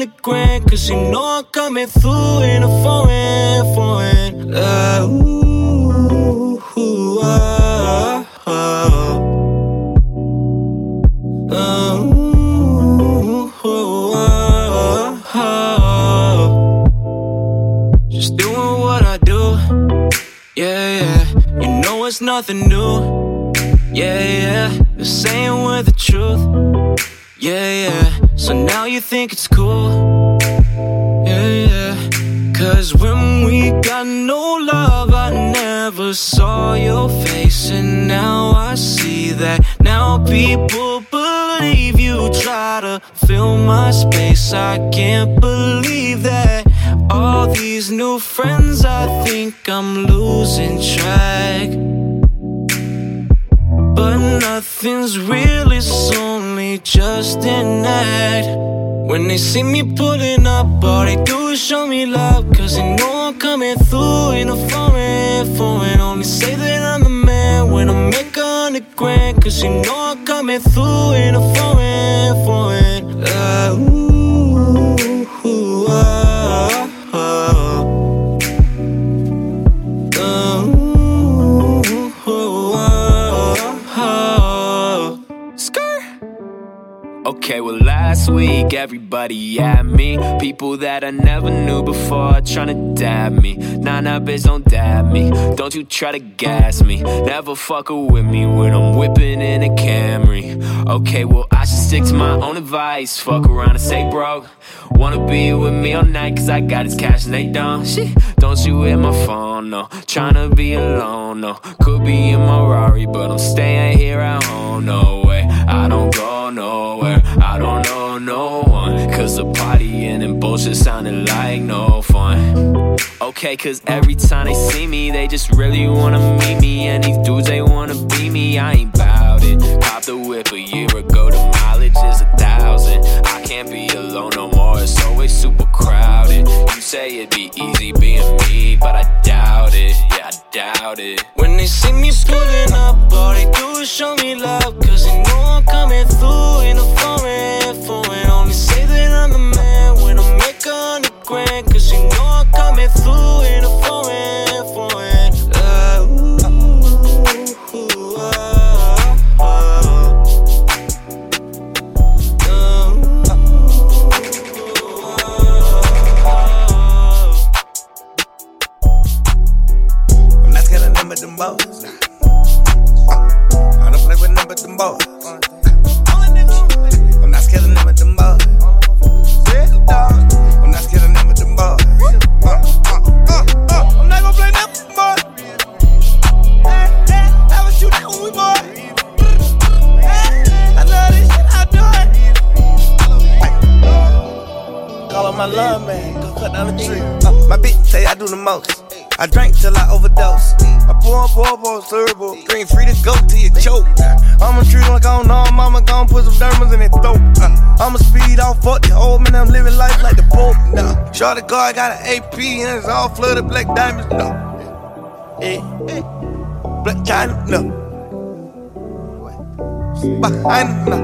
a 0.00 0.06
hundred 0.06 0.22
grand. 0.22 0.68
Cause 0.68 0.88
you 0.88 0.96
know 0.96 1.22
I'm 1.22 1.44
coming 1.44 1.86
through 1.86 2.42
in 2.42 2.62
a 2.62 2.68
foreign, 2.82 3.74
foreign. 3.74 4.54
Uh, 4.54 5.06
ooh, 5.06 6.62
ooh, 6.78 7.20
ah, 7.22 8.26
ah. 8.46 9.18
Uh, 11.50 11.98
ooh, 12.02 13.52
ooh, 13.64 14.12
ah, 14.14 15.22
ah. 15.34 16.38
Just 18.08 18.36
doing 18.36 18.80
what 18.80 19.04
I 19.04 19.18
do. 19.18 19.58
Yeah, 20.56 21.00
yeah. 21.00 21.26
You 21.60 21.68
know 21.82 22.04
it's 22.06 22.20
nothing 22.20 22.68
new. 22.68 23.52
Yeah, 23.92 24.20
yeah. 24.20 24.84
The 24.96 25.04
same 25.04 25.64
with 25.64 25.86
the 25.86 25.92
truth. 25.92 26.40
Yeah, 27.38 27.88
yeah. 27.88 28.19
So 28.40 28.54
now 28.54 28.86
you 28.86 29.02
think 29.02 29.34
it's 29.34 29.46
cool. 29.46 30.38
Yeah, 31.26 31.46
yeah. 31.66 32.10
Cause 32.54 32.94
when 32.94 33.44
we 33.44 33.70
got 33.82 34.06
no 34.06 34.54
love, 34.54 35.12
I 35.12 35.28
never 35.52 36.14
saw 36.14 36.72
your 36.72 37.10
face. 37.26 37.70
And 37.70 38.08
now 38.08 38.52
I 38.52 38.76
see 38.76 39.32
that. 39.32 39.60
Now 39.82 40.24
people 40.24 41.02
believe 41.10 42.00
you 42.00 42.30
try 42.32 42.80
to 42.80 43.02
fill 43.26 43.58
my 43.58 43.90
space. 43.90 44.54
I 44.54 44.88
can't 44.88 45.38
believe 45.38 46.22
that. 46.22 46.64
All 47.10 47.46
these 47.46 47.90
new 47.90 48.18
friends, 48.18 48.86
I 48.86 49.22
think 49.22 49.68
I'm 49.68 50.06
losing 50.06 50.80
track. 50.80 51.89
But 53.94 54.16
nothing's 54.16 55.18
real, 55.18 55.72
it's 55.72 56.16
only 56.16 56.78
just 56.78 57.38
an 57.44 57.84
act. 57.84 58.48
When 59.10 59.26
they 59.26 59.38
see 59.38 59.62
me 59.64 59.82
pulling 59.82 60.46
up, 60.46 60.84
all 60.84 61.04
they 61.04 61.16
do 61.24 61.48
is 61.48 61.60
show 61.60 61.86
me 61.86 62.06
love. 62.06 62.44
Cause 62.54 62.76
they 62.76 62.94
know 62.96 63.12
I'm 63.26 63.38
coming 63.38 63.76
through 63.76 64.32
in 64.40 64.48
a 64.48 64.56
foreign, 64.68 65.56
foreign. 65.56 66.00
Only 66.00 66.24
say 66.24 66.54
that 66.54 66.82
I'm 66.82 67.02
the 67.02 67.10
man 67.10 67.72
when 67.72 67.90
I 67.90 68.10
make 68.10 68.36
a 68.36 68.44
hundred 68.62 68.86
grand. 68.94 69.42
Cause 69.42 69.62
you 69.64 69.70
know 69.70 69.96
I'm 70.10 70.24
coming 70.24 70.60
through 70.60 71.12
in 71.24 71.34
a 71.34 71.40
foreign, 71.54 71.79
People 90.60 90.76
that 90.76 91.04
I 91.04 91.10
never 91.10 91.50
knew 91.50 91.82
before 91.82 92.32
tryna 92.42 92.94
dab 92.94 93.32
me. 93.32 93.54
Nah, 93.54 94.02
nah, 94.02 94.20
bitch, 94.20 94.44
don't 94.44 94.62
dab 94.62 95.10
me. 95.10 95.30
Don't 95.56 95.74
you 95.74 95.84
try 95.84 96.12
to 96.12 96.18
gas 96.18 96.82
me. 96.82 97.00
Never 97.00 97.56
fuck 97.56 97.88
with 97.88 98.26
me 98.26 98.44
when 98.44 98.74
I'm 98.74 98.94
whipping 98.94 99.40
in 99.40 99.62
a 99.62 99.70
Camry. 99.70 100.62
Okay, 100.86 101.24
well, 101.24 101.46
I 101.50 101.64
should 101.64 101.78
stick 101.78 102.04
to 102.04 102.12
my 102.12 102.32
own 102.32 102.58
advice. 102.58 103.16
Fuck 103.16 103.46
around 103.46 103.70
and 103.70 103.80
say 103.80 104.10
broke. 104.10 104.48
Wanna 104.90 105.26
be 105.26 105.54
with 105.54 105.72
me 105.72 105.94
all 105.94 106.04
night, 106.04 106.36
cause 106.36 106.50
I 106.50 106.60
got 106.60 106.84
this 106.84 106.94
cash 106.94 107.24
and 107.24 107.32
they 107.32 107.46
don't. 107.46 107.86
Don't 108.36 108.62
you 108.66 108.82
hit 108.82 108.96
my 108.98 109.12
phone, 109.24 109.70
no. 109.70 109.84
Tryna 110.12 110.54
be 110.54 110.74
alone, 110.74 111.40
no. 111.40 111.54
Could 111.54 112.04
be 112.04 112.32
in 112.32 112.40
my 112.40 112.60
Rari, 112.60 113.06
but 113.06 113.30
I'm 113.30 113.38
staying 113.38 113.96
here 113.96 114.20
at 114.20 114.44
home, 114.44 114.84
no 114.84 115.22
way. 115.24 115.40
I 115.40 115.88
don't 115.88 116.14
go 116.14 116.50
nowhere, 116.50 117.22
I 117.40 117.56
don't 117.58 117.82
know 117.86 117.99
no 118.20 118.62
one. 118.62 119.10
Cause 119.10 119.36
the 119.36 119.44
partying 119.44 120.22
and 120.22 120.40
bullshit 120.40 120.76
sounded 120.76 121.28
like 121.28 121.62
no 121.62 122.02
fun. 122.02 122.96
Okay, 123.20 123.56
cause 123.56 123.82
every 123.86 124.14
time 124.14 124.46
they 124.46 124.54
see 124.54 124.86
me, 124.86 125.10
they 125.10 125.26
just 125.26 125.50
really 125.50 125.88
wanna 125.88 126.20
meet 126.38 126.60
me. 126.60 126.86
And 126.88 127.02
these 127.02 127.18
dudes, 127.18 127.46
they 127.46 127.62
wanna 127.62 127.94
be 128.06 128.30
me, 128.30 128.58
I 128.58 128.72
ain't 128.72 128.92
bout 128.92 129.42
it. 129.42 129.58
Popped 129.80 130.06
the 130.06 130.16
whip 130.16 130.52
a 130.52 130.60
year 130.60 130.88
ago, 130.96 131.30
the 131.30 131.38
mileage 131.62 131.96
is 132.04 132.20
a 132.20 132.30
thousand. 132.36 133.04
I 133.26 133.42
can't 133.42 133.70
be 133.70 133.88
alone 133.88 134.32
no 134.34 134.48
more, 134.50 134.78
it's 134.80 135.02
always 135.04 135.32
super 135.32 135.66
crowded. 135.66 136.48
You 136.48 136.80
say 136.80 137.18
it'd 137.18 137.30
be 137.30 137.50
easy 137.54 137.92
being 137.92 138.36
me, 138.48 138.76
but 138.76 138.94
I 138.94 139.20
doubt 139.22 139.74
it, 139.74 139.96
yeah, 140.10 140.30
I 140.30 140.32
doubt 140.52 140.98
it. 140.98 141.24
When 141.34 141.56
they 141.56 141.66
see 141.66 141.92
me 141.92 142.10
pulling 142.26 142.72
up, 142.72 143.12
all 143.12 143.34
they 143.34 143.50
do 143.50 143.80
is 143.80 143.90
show 143.90 144.14
me 144.16 144.34
love. 144.34 144.79
Nah. 211.20 211.34
Shorty 211.34 211.46
guard 211.46 211.74
got 211.76 212.00
an 212.00 212.16
AP 212.16 212.38
and 212.38 212.78
it's 212.78 212.88
all 212.88 213.10
flooded 213.10 213.46
black 213.46 213.66
diamonds. 213.74 214.10
No. 214.10 214.30
eh, 215.42 215.60
eh. 215.88 216.00
Black 216.82 217.04
China, 217.04 217.44
no. 217.46 217.62
Behind, 220.20 220.86
no. 220.86 220.98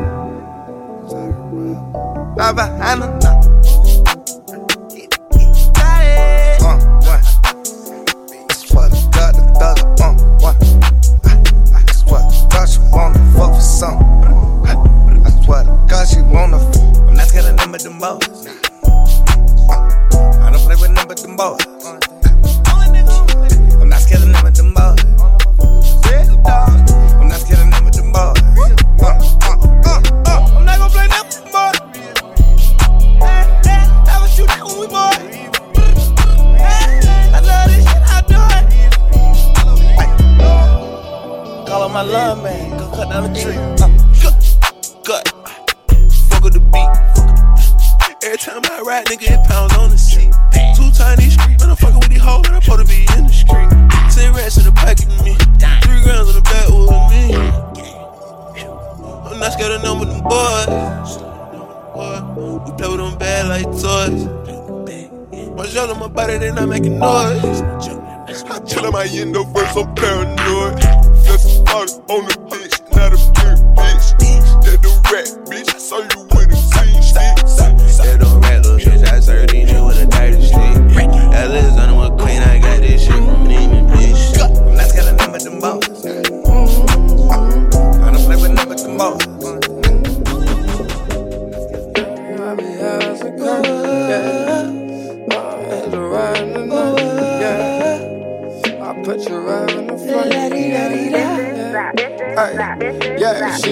Not 2.34 2.56
behind, 2.56 3.00
no. 3.00 3.42
The 16.06 16.22
wanna 16.32 16.58
fuck. 16.58 16.86
I'm 17.06 17.14
not 17.14 17.26
scared 17.28 17.44
of 17.44 17.56
them 17.58 17.72
but 17.72 17.82
them 17.82 17.98
boys. 17.98 18.45
But 21.06 21.18
them 21.18 21.36
boys. 21.36 22.05
Toys. 64.06 64.26
My 65.56 65.66
shell 65.66 65.90
on 65.90 65.98
my 65.98 66.08
body, 66.08 66.38
they 66.38 66.52
not 66.52 66.68
making 66.68 66.98
noise. 66.98 67.62
I 68.48 68.60
tell 68.60 68.82
them 68.82 68.94
I 68.94 69.06
end 69.10 69.36
up 69.36 69.46
first, 69.54 69.76
I'm 69.76 69.94
paranoid. 69.94 70.80
Just 71.24 71.46
a 71.46 71.72
on 72.12 72.24
the 72.26 72.36
bitch, 72.50 72.80
not 72.94 73.12
a 73.12 73.16
pure 73.34 73.56
bitch. 73.74 74.08
That 74.64 74.82
the 74.82 74.88
rat, 75.12 75.28
bitch. 75.46 75.74
I 75.74 75.78
saw 75.78 75.98
you 75.98 76.04
with 76.04 76.32
a 76.32 76.58
green 76.72 77.02
stick. 77.02 77.36
That 77.98 78.18
don't 78.20 78.40
rat, 78.40 78.64
little 78.64 78.78
bitch. 78.78 79.06
I 79.06 79.20
served 79.20 79.50
these 79.50 79.72
with 79.72 80.02
a 80.02 80.06
dirty 80.06 80.42
stick. 80.42 80.56
Alexander 81.34 81.85
one 81.85 81.85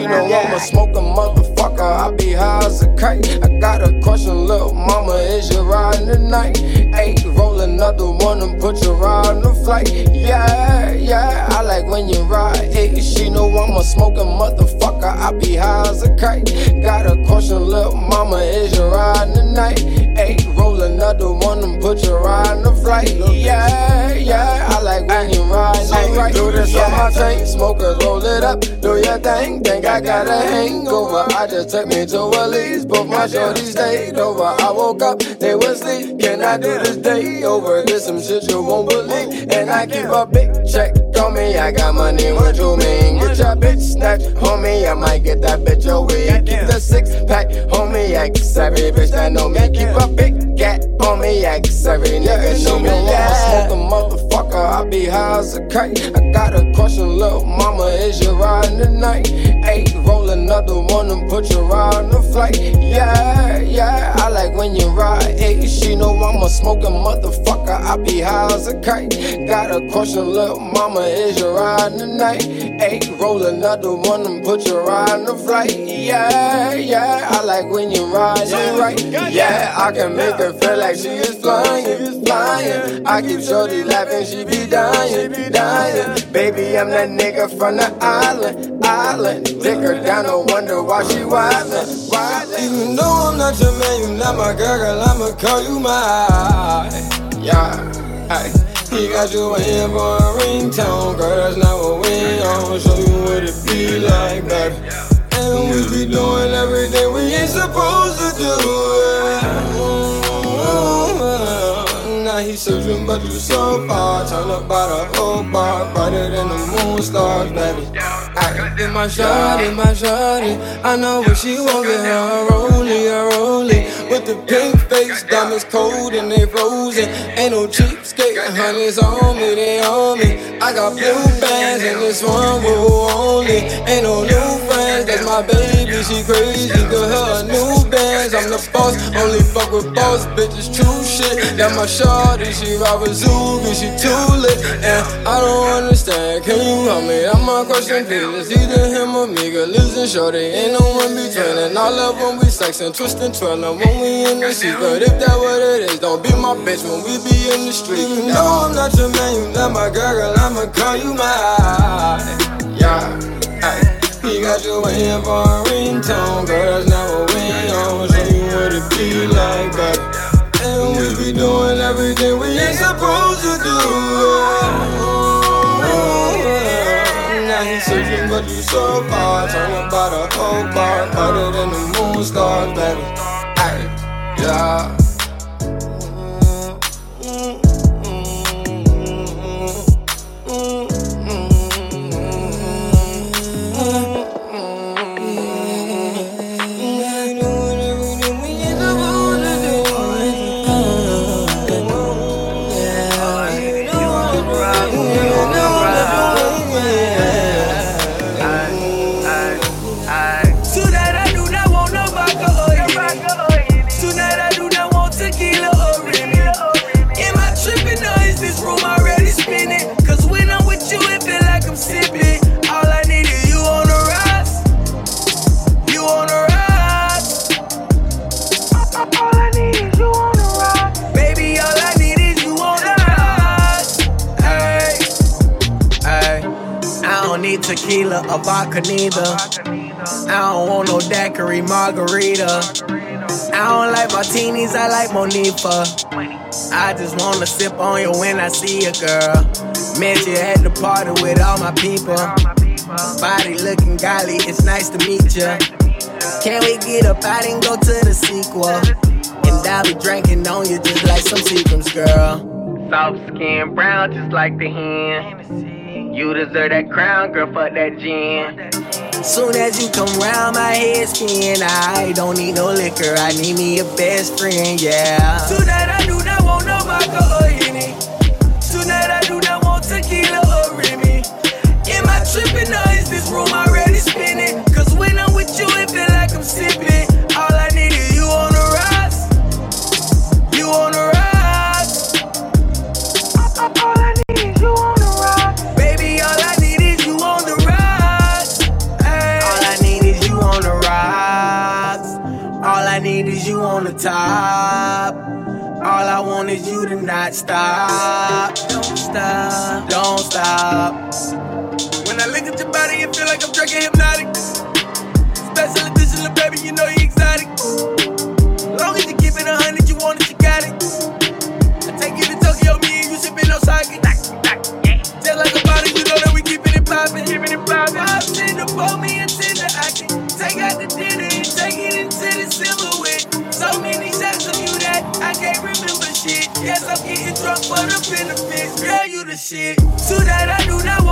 yeah, 0.04 0.22
she 0.22 0.28
know 0.28 0.38
I'm 0.38 0.54
a 0.54 0.60
smoking 0.60 1.14
motherfucker. 1.16 1.80
I 1.80 2.10
be 2.16 2.32
high 2.32 2.64
as 2.64 2.82
a 2.82 2.94
kite. 2.94 3.42
I 3.42 3.58
got 3.58 3.80
a 3.80 3.98
question, 4.00 4.46
little 4.46 4.72
mama, 4.74 5.14
is 5.14 5.50
you 5.50 5.62
riding 5.62 6.06
tonight? 6.06 6.58
Hey, 6.58 7.14
roll 7.26 7.60
another 7.60 8.10
one 8.10 8.42
and 8.42 8.60
put 8.60 8.82
you 8.82 8.92
on 8.92 9.42
the 9.42 9.54
flight. 9.64 9.90
Yeah, 10.12 10.92
yeah, 10.92 11.48
I 11.50 11.62
like 11.62 11.86
when 11.86 12.08
you 12.08 12.22
ride. 12.22 12.72
Hey, 12.72 13.00
she 13.00 13.30
know 13.30 13.48
I'm 13.48 13.76
a 13.76 13.84
smoking 13.84 14.24
motherfucker. 14.40 15.04
I 15.04 15.32
be 15.32 15.56
high 15.56 15.88
as 15.88 16.02
a 16.02 16.14
kite. 16.16 16.46
Got 16.82 17.06
a 17.06 17.16
question, 17.26 17.60
little 17.60 17.96
mama, 17.96 18.36
is 18.38 18.76
you 18.76 18.84
riding 18.84 19.43
tonight? 19.54 19.78
Hey, 20.16 20.36
roll 20.56 20.82
another 20.82 21.32
one 21.32 21.62
and 21.62 21.80
put 21.80 22.02
your 22.04 22.22
right 22.22 22.48
on 22.48 22.62
the 22.62 22.72
flight. 22.74 23.14
Yeah, 23.14 24.12
yeah, 24.12 24.68
I 24.70 24.80
like 24.82 25.06
when 25.08 25.30
you 25.30 25.42
ride. 25.44 25.76
so 25.76 25.94
Right, 26.14 26.34
do 26.34 26.50
this 26.50 26.74
on 26.76 26.90
my 26.90 27.10
tank, 27.10 27.46
smokers 27.46 28.04
roll 28.04 28.24
it 28.24 28.42
up, 28.42 28.60
do 28.60 28.96
your 28.96 29.18
thing. 29.18 29.62
Think 29.62 29.86
I 29.86 30.00
got 30.00 30.26
a 30.26 30.40
hangover. 30.50 31.26
I 31.34 31.46
just 31.46 31.70
took 31.70 31.86
me 31.86 32.06
to 32.06 32.18
a 32.18 32.30
Willie's, 32.30 32.84
but 32.84 33.04
my 33.04 33.26
shorty 33.26 33.62
stayed 33.62 34.16
over. 34.18 34.42
I 34.42 34.70
woke 34.70 35.02
up, 35.02 35.20
they 35.20 35.54
was 35.54 35.82
asleep. 35.82 36.20
Can 36.20 36.42
I 36.42 36.56
do 36.56 36.78
this 36.78 36.96
day 36.96 37.44
over? 37.44 37.82
This 37.82 38.06
some 38.06 38.20
shit 38.20 38.50
you 38.50 38.62
won't 38.62 38.88
believe. 38.88 39.50
And 39.52 39.70
I 39.70 39.86
keep 39.86 40.06
a 40.06 40.26
big 40.26 40.50
check 40.66 40.94
on 41.16 41.35
me. 41.35 41.57
I 41.57 41.72
got 41.72 41.94
money, 41.94 42.33
what 42.33 42.57
you 42.57 42.77
mean? 42.77 43.18
Get 43.18 43.38
your 43.38 43.57
bitch 43.57 43.81
snatched, 43.81 44.35
homie. 44.37 44.88
I 44.90 44.94
might 44.94 45.24
get 45.24 45.40
that 45.42 45.61
bitch 45.61 45.87
away. 45.90 46.27
Keep 46.44 46.66
the 46.66 46.81
six 46.81 47.11
pack, 47.27 47.48
homie. 47.48 48.16
I 48.16 48.27
X 48.27 48.57
every 48.57 48.90
bitch 48.90 49.11
that 49.11 49.33
know 49.33 49.48
me. 49.48 49.68
Keep 49.70 49.90
a 50.00 50.09
big 50.09 50.57
gat 50.57 50.85
on 51.00 51.20
me. 51.20 51.44
X 51.44 51.85
every 51.87 52.09
nigga 52.09 52.64
know 52.64 52.79
me. 52.79 52.88
Yeah, 52.88 53.66
smoke 53.66 53.72
a 53.72 53.81
motherfucker. 53.81 54.55
I 54.55 54.88
be 54.88 55.07
high 55.07 55.38
as 55.38 55.57
a 55.57 55.66
kite. 55.68 56.00
I 56.16 56.33
got 56.33 56.55
a 56.55 56.72
question, 56.74 57.18
little 57.18 57.44
mama. 57.44 57.87
Is 57.87 58.20
you 58.20 58.33
riding 58.33 58.79
tonight? 58.79 59.27
Hey, 59.29 59.85
roll 59.96 60.31
another 60.31 60.81
one 60.81 61.11
and 61.11 61.29
put 61.29 61.50
you 61.50 61.61
right 61.61 61.94
on 61.94 62.11
the 62.11 62.22
flight. 62.22 62.59
Yeah, 62.59 63.61
yeah, 63.61 64.14
I 64.18 64.29
like 64.29 64.55
when 64.55 64.77
you 64.77 64.88
ride. 64.88 65.38
Hey, 65.38 65.66
she 65.66 65.96
know 65.96 66.14
I'm 66.16 66.42
a 66.42 66.48
smoking 66.48 66.90
motherfucker. 66.90 67.81
I 67.81 67.96
be 67.96 68.20
high 68.20 68.53
as 68.53 68.68
a 68.68 68.81
kite. 68.81 69.11
Got 69.46 69.70
a 69.70 69.88
question, 69.90 70.27
little 70.33 70.61
mama. 70.61 71.03
Is 71.06 71.38
you 71.38 71.48
riding 71.50 71.98
tonight? 71.98 72.42
Hey, 72.42 73.00
roll 73.18 73.44
another 73.44 73.94
one 73.94 74.26
and 74.26 74.44
put 74.44 74.66
you 74.66 74.78
right 74.78 75.10
on 75.10 75.24
the 75.24 75.34
flight. 75.34 75.76
Yeah, 75.76 76.74
yeah, 76.74 77.28
I 77.30 77.42
like 77.44 77.70
when 77.70 77.90
you 77.90 78.06
ride 78.06 78.38
it 78.40 78.78
right. 78.78 79.00
Yeah, 79.32 79.74
I 79.76 79.92
can 79.92 80.16
make 80.16 80.36
her 80.36 80.52
feel 80.52 80.78
like 80.78 80.96
she 80.96 81.08
is 81.08 81.34
flying, 81.40 82.24
flying. 82.24 83.06
I 83.06 83.20
keep 83.20 83.40
shorty 83.40 83.84
laughing, 83.84 84.24
she 84.24 84.44
be 84.44 84.66
dying, 84.66 85.52
dying. 85.52 86.32
Baby, 86.32 86.78
I'm 86.78 86.90
that 86.90 87.08
nigga 87.10 87.48
from 87.58 87.76
the 87.76 87.94
island, 88.00 88.84
island. 88.84 89.44
Dick 89.62 89.78
her 89.78 90.02
down, 90.02 90.24
no 90.24 90.40
wonder 90.48 90.82
why 90.82 91.04
she 91.04 91.20
wildin', 91.20 92.10
wildin'. 92.10 92.58
Even 92.60 92.96
though 92.96 93.30
I'm 93.30 93.38
not 93.38 93.58
your 93.60 93.72
man, 93.78 94.00
you 94.00 94.16
not 94.18 94.36
my 94.36 94.54
girl, 94.54 94.78
girl, 94.78 95.00
I'ma 95.00 95.36
call 95.36 95.62
you 95.62 95.80
my. 95.80 96.88
Yeah, 97.40 97.92
hey. 98.28 98.73
He 98.94 99.09
got 99.09 99.33
you 99.33 99.50
waiting 99.50 99.88
for 99.90 100.16
a 100.16 100.38
ringtone, 100.38 101.18
girl, 101.18 101.37
that's 101.37 101.57
not 101.57 101.76
what 101.78 102.07
we 102.07 102.40
on. 102.42 102.78
Show 102.78 102.96
you 102.96 103.22
what 103.24 103.42
it 103.42 103.54
be 103.66 103.98
like, 103.98 104.46
baby. 104.48 104.76
And 105.33 105.70
we 105.70 105.83
be 106.07 106.07
doing 106.12 106.52
everything 106.54 107.12
we 107.12 107.22
ain't 107.35 107.50
supposed 107.50 108.18
to 108.20 108.30
do. 108.38 108.54
Mm, 110.94 112.24
Now 112.24 112.38
he 112.38 112.54
searching, 112.57 113.04
but 113.07 113.22
you 113.24 113.30
so 113.30 113.87
far. 113.88 114.26
Turn 114.28 114.48
up 114.50 114.68
by 114.68 114.87
the 114.88 115.04
whole 115.18 115.42
bar, 115.42 115.92
brighter 115.92 116.30
than 116.30 116.48
the 116.48 116.57
moon 116.87 117.02
stars, 117.02 117.50
baby. 117.50 117.87
I 117.98 118.76
in 118.80 118.92
my 118.92 119.07
shawty, 119.07 119.74
my 119.74 119.92
shawty. 119.92 120.57
I 120.85 120.96
know 120.96 121.20
what 121.22 121.37
she 121.37 121.59
want, 121.59 121.85
get 121.87 122.00
her 122.00 122.46
a 122.46 122.50
rollie, 122.50 123.07
a 123.11 123.30
rollie. 123.35 124.03
With 124.14 124.27
the 124.27 124.37
pink 124.46 124.79
face, 124.88 125.24
diamonds 125.24 125.64
cold 125.64 126.14
and 126.14 126.31
they 126.31 126.46
frozen. 126.46 127.09
Ain't 127.37 127.50
no 127.50 127.66
cheapskate, 127.66 128.57
honey's 128.57 128.96
on 128.96 129.35
me, 129.37 129.57
they 129.57 129.83
on 129.83 130.20
me. 130.20 130.57
I 130.61 130.72
got 130.72 130.92
blue 130.92 131.40
bands 131.40 131.83
and 131.83 132.00
this 132.00 132.22
one 132.22 132.62
will 132.62 133.11
only. 133.11 133.57
Ain't 133.90 134.05
no 134.05 134.22
new 134.22 134.63
that's 135.02 135.26
my 135.26 135.42
baby, 135.42 135.98
she 136.07 136.22
crazy. 136.22 136.70
Give 136.70 137.02
her 137.11 137.42
new 137.42 137.83
bands, 137.90 138.35
I'm 138.35 138.46
the 138.50 138.61
boss. 138.72 138.94
Only 139.18 139.42
fuck 139.42 139.72
with 139.72 139.90
boss 139.94 140.26
bitches, 140.38 140.70
true 140.70 141.02
shit. 141.02 141.59
That 141.59 141.74
my 141.74 141.87
shawty, 141.87 142.54
she 142.54 142.78
ride 142.78 143.00
with 143.02 143.14
Zuby, 143.14 143.74
she 143.74 143.90
too 143.98 144.14
lit. 144.38 144.59
And 144.87 145.02
I 145.26 145.40
don't 145.40 145.83
understand, 145.83 146.44
can 146.44 146.59
you 146.62 146.87
help 146.87 147.02
me? 147.04 147.26
I'm 147.26 147.42
my 147.42 147.64
question, 147.66 148.07
please. 148.07 148.46
It's 148.46 148.50
either 148.54 148.87
him 148.94 149.16
or 149.16 149.26
me, 149.26 149.50
girl, 149.50 149.66
listen, 149.66 150.07
shorty. 150.07 150.38
Ain't 150.38 150.78
no 150.78 150.85
one 150.94 151.14
between. 151.18 151.59
And 151.59 151.78
I 151.78 151.88
love 151.88 152.16
when 152.20 152.38
we 152.38 152.46
sex 152.46 152.80
and 152.80 152.94
twist 152.94 153.18
and 153.18 153.35
twirl. 153.35 153.64
And 153.64 153.80
when 153.80 154.00
we 154.00 154.30
in 154.30 154.40
the 154.40 154.52
street, 154.52 154.76
but 154.78 155.02
if 155.02 155.18
that 155.18 155.37
what 155.37 155.61
it 155.61 155.90
is, 155.90 155.98
don't 155.98 156.22
be 156.22 156.30
my 156.30 156.54
bitch 156.62 156.87
when 156.87 157.02
we 157.02 157.18
be 157.26 157.50
in 157.50 157.66
the 157.66 157.72
street. 157.72 157.98
Even 157.98 158.28
though 158.28 158.68
I'm 158.68 158.74
not 158.74 158.94
your 158.94 159.09
man, 159.11 159.35
you 159.35 159.52
not 159.52 159.72
my 159.72 159.90
girl, 159.90 160.14
girl, 160.14 160.35
I'ma 160.38 160.70
call 160.72 160.96
you 160.96 161.14
my. 161.14 162.20
Yeah. 162.78 164.03
He 164.24 164.40
got 164.40 164.64
you 164.64 164.80
waiting 164.80 165.22
for 165.22 165.42
a 165.42 165.62
ringtone, 165.68 166.46
girl, 166.46 166.80
that's 166.80 166.88
not 166.88 167.10
what 167.10 167.34
we 167.34 167.42
on. 167.68 168.08
Show 168.08 168.24
you 168.24 168.44
what 168.56 168.72
it 168.72 168.88
be 168.96 169.26
like, 169.26 169.70
baby. 169.76 170.00
And 170.64 170.96
we 170.96 171.32
be 171.32 171.38
doing 171.38 171.78
everything 171.78 172.38
we 172.38 172.46
ain't 172.58 172.78
supposed 172.78 173.42
to 173.42 173.58
do. 173.62 173.78
Now 177.48 177.62
he's 177.64 177.84
searching, 177.84 178.30
but 178.30 178.44
you 178.44 178.62
so 178.62 179.04
far. 179.10 179.46
Turn 179.46 179.90
by 179.90 180.08
the 180.08 180.34
whole 180.34 180.72
bar, 180.72 181.10
brighter 181.12 181.50
than 181.52 181.70
the 181.70 182.00
moon 182.00 182.24
stars, 182.24 182.72
baby. 182.72 183.02
Ay, 183.60 184.37
yeah. 184.38 185.03
Vodka 238.28 238.80
neither. 238.82 239.24
I 240.30 240.52
don't 240.52 240.68
want 240.68 240.88
no 240.88 241.00
daiquiri 241.00 241.62
margarita. 241.62 242.62
I 243.52 243.68
don't 243.68 243.92
like 243.92 244.12
martinis, 244.12 244.74
I 244.74 244.88
like 244.88 245.10
Monifa. 245.10 246.72
I 246.72 246.94
just 246.94 247.20
wanna 247.20 247.46
sip 247.46 247.74
on 247.78 248.00
you 248.00 248.12
when 248.12 248.38
I 248.38 248.48
see 248.48 248.84
you, 248.84 248.92
girl. 248.92 249.44
Met 249.98 250.26
you 250.26 250.37
at 250.37 250.62
the 250.62 250.70
party 250.80 251.10
with 251.22 251.40
all 251.40 251.58
my 251.58 251.72
people. 251.72 252.16
Body 253.20 253.54
looking 253.58 253.96
golly, 253.96 254.37
it's 254.46 254.64
nice 254.64 254.88
to 254.90 254.98
meet 255.06 255.34
ya. 255.37 255.58
Can 256.42 256.60
we 256.64 256.78
get 256.78 257.06
up 257.06 257.24
out 257.24 257.46
and 257.46 257.62
go 257.62 257.76
to 257.76 258.04
the 258.04 258.14
sequel? 258.14 258.68
And 258.68 259.66
I'll 259.66 259.84
be 259.84 259.94
drinking 259.94 260.46
on 260.46 260.68
you 260.68 260.78
just 260.78 261.04
like 261.04 261.22
some 261.22 261.38
Seagrams, 261.38 261.92
girl. 261.94 262.90
Soft 262.90 263.18
skin, 263.28 263.74
brown 263.74 264.12
just 264.12 264.32
like 264.32 264.58
the 264.58 264.68
hen. 264.68 265.83
You 266.14 266.33
deserve 266.33 266.70
that 266.70 266.92
crown, 266.92 267.33
girl, 267.33 267.53
fuck 267.53 267.74
that 267.74 267.98
gin. 267.98 268.70
Soon 269.24 269.57
as 269.57 269.83
you 269.83 269.90
come 269.90 270.07
round 270.20 270.55
my 270.55 270.70
head 270.70 271.09
spin, 271.09 271.59
I 271.61 272.12
don't 272.14 272.38
need 272.38 272.55
no 272.55 272.70
liquor, 272.70 273.18
I 273.18 273.33
need 273.33 273.59
me 273.59 273.81
a 273.81 273.85
best 273.96 274.38
friend, 274.38 274.81
yeah. 274.81 275.38
Tonight 275.48 275.90
I 275.90 276.07
do 276.07 276.14
not 276.22 276.44
want 276.44 276.66
no 276.66 276.79
vodka 276.87 277.18
or 277.18 277.50
Henny. 277.50 277.98
Tonight 278.62 279.11
I 279.11 279.22
do 279.27 279.40
not 279.40 279.64
want 279.64 279.83
tequila 279.83 280.38
or 280.38 280.79
Remy. 280.79 281.27
Am 281.90 282.07
I 282.07 282.22
tripping 282.31 282.70
or 282.70 282.90
is 282.94 283.11
this 283.11 283.29
room 283.33 283.50
already 283.50 283.98
spinning? 283.98 284.62
Cause 284.72 284.94
when 284.94 285.18
I'm 285.18 285.35
with 285.35 285.59
you, 285.59 285.66
it 285.66 285.90
feel 285.90 286.07
like 286.14 286.31
I'm 286.31 286.44
sipping. 286.44 286.93
Top. 304.04 305.14
All 305.16 305.82
I 305.82 306.20
want 306.20 306.50
is 306.50 306.68
you 306.68 306.86
to 306.86 307.00
not 307.00 307.34
stop. 307.34 308.54
Don't 308.68 308.84
stop. 308.98 309.88
Don't 309.88 310.18
stop. 310.18 310.92
When 312.06 312.20
I 312.20 312.26
look 312.26 312.44
at 312.44 312.58
your 312.58 312.70
body, 312.70 313.00
it 313.00 313.16
feel 313.16 313.24
like 313.24 313.42
I'm 313.42 313.50
drinking 313.52 313.80
Hpnotiq. 313.80 314.36
Special 315.56 315.90
edition, 315.90 316.34
baby, 316.34 316.58
you 316.60 316.72
know 316.72 316.86
you 316.86 316.93
Yes, 336.64 336.83
I'm 336.88 336.96
getting 337.07 337.35
drunk 337.35 337.59
for 337.59 337.77
the 337.77 338.00
benefits. 338.09 338.83
Girl, 338.83 339.07
you 339.07 339.24
the 339.27 339.37
shit. 339.37 339.77
Tonight 339.77 340.48
I 340.48 340.64
do 340.64 340.83
not 340.83 341.03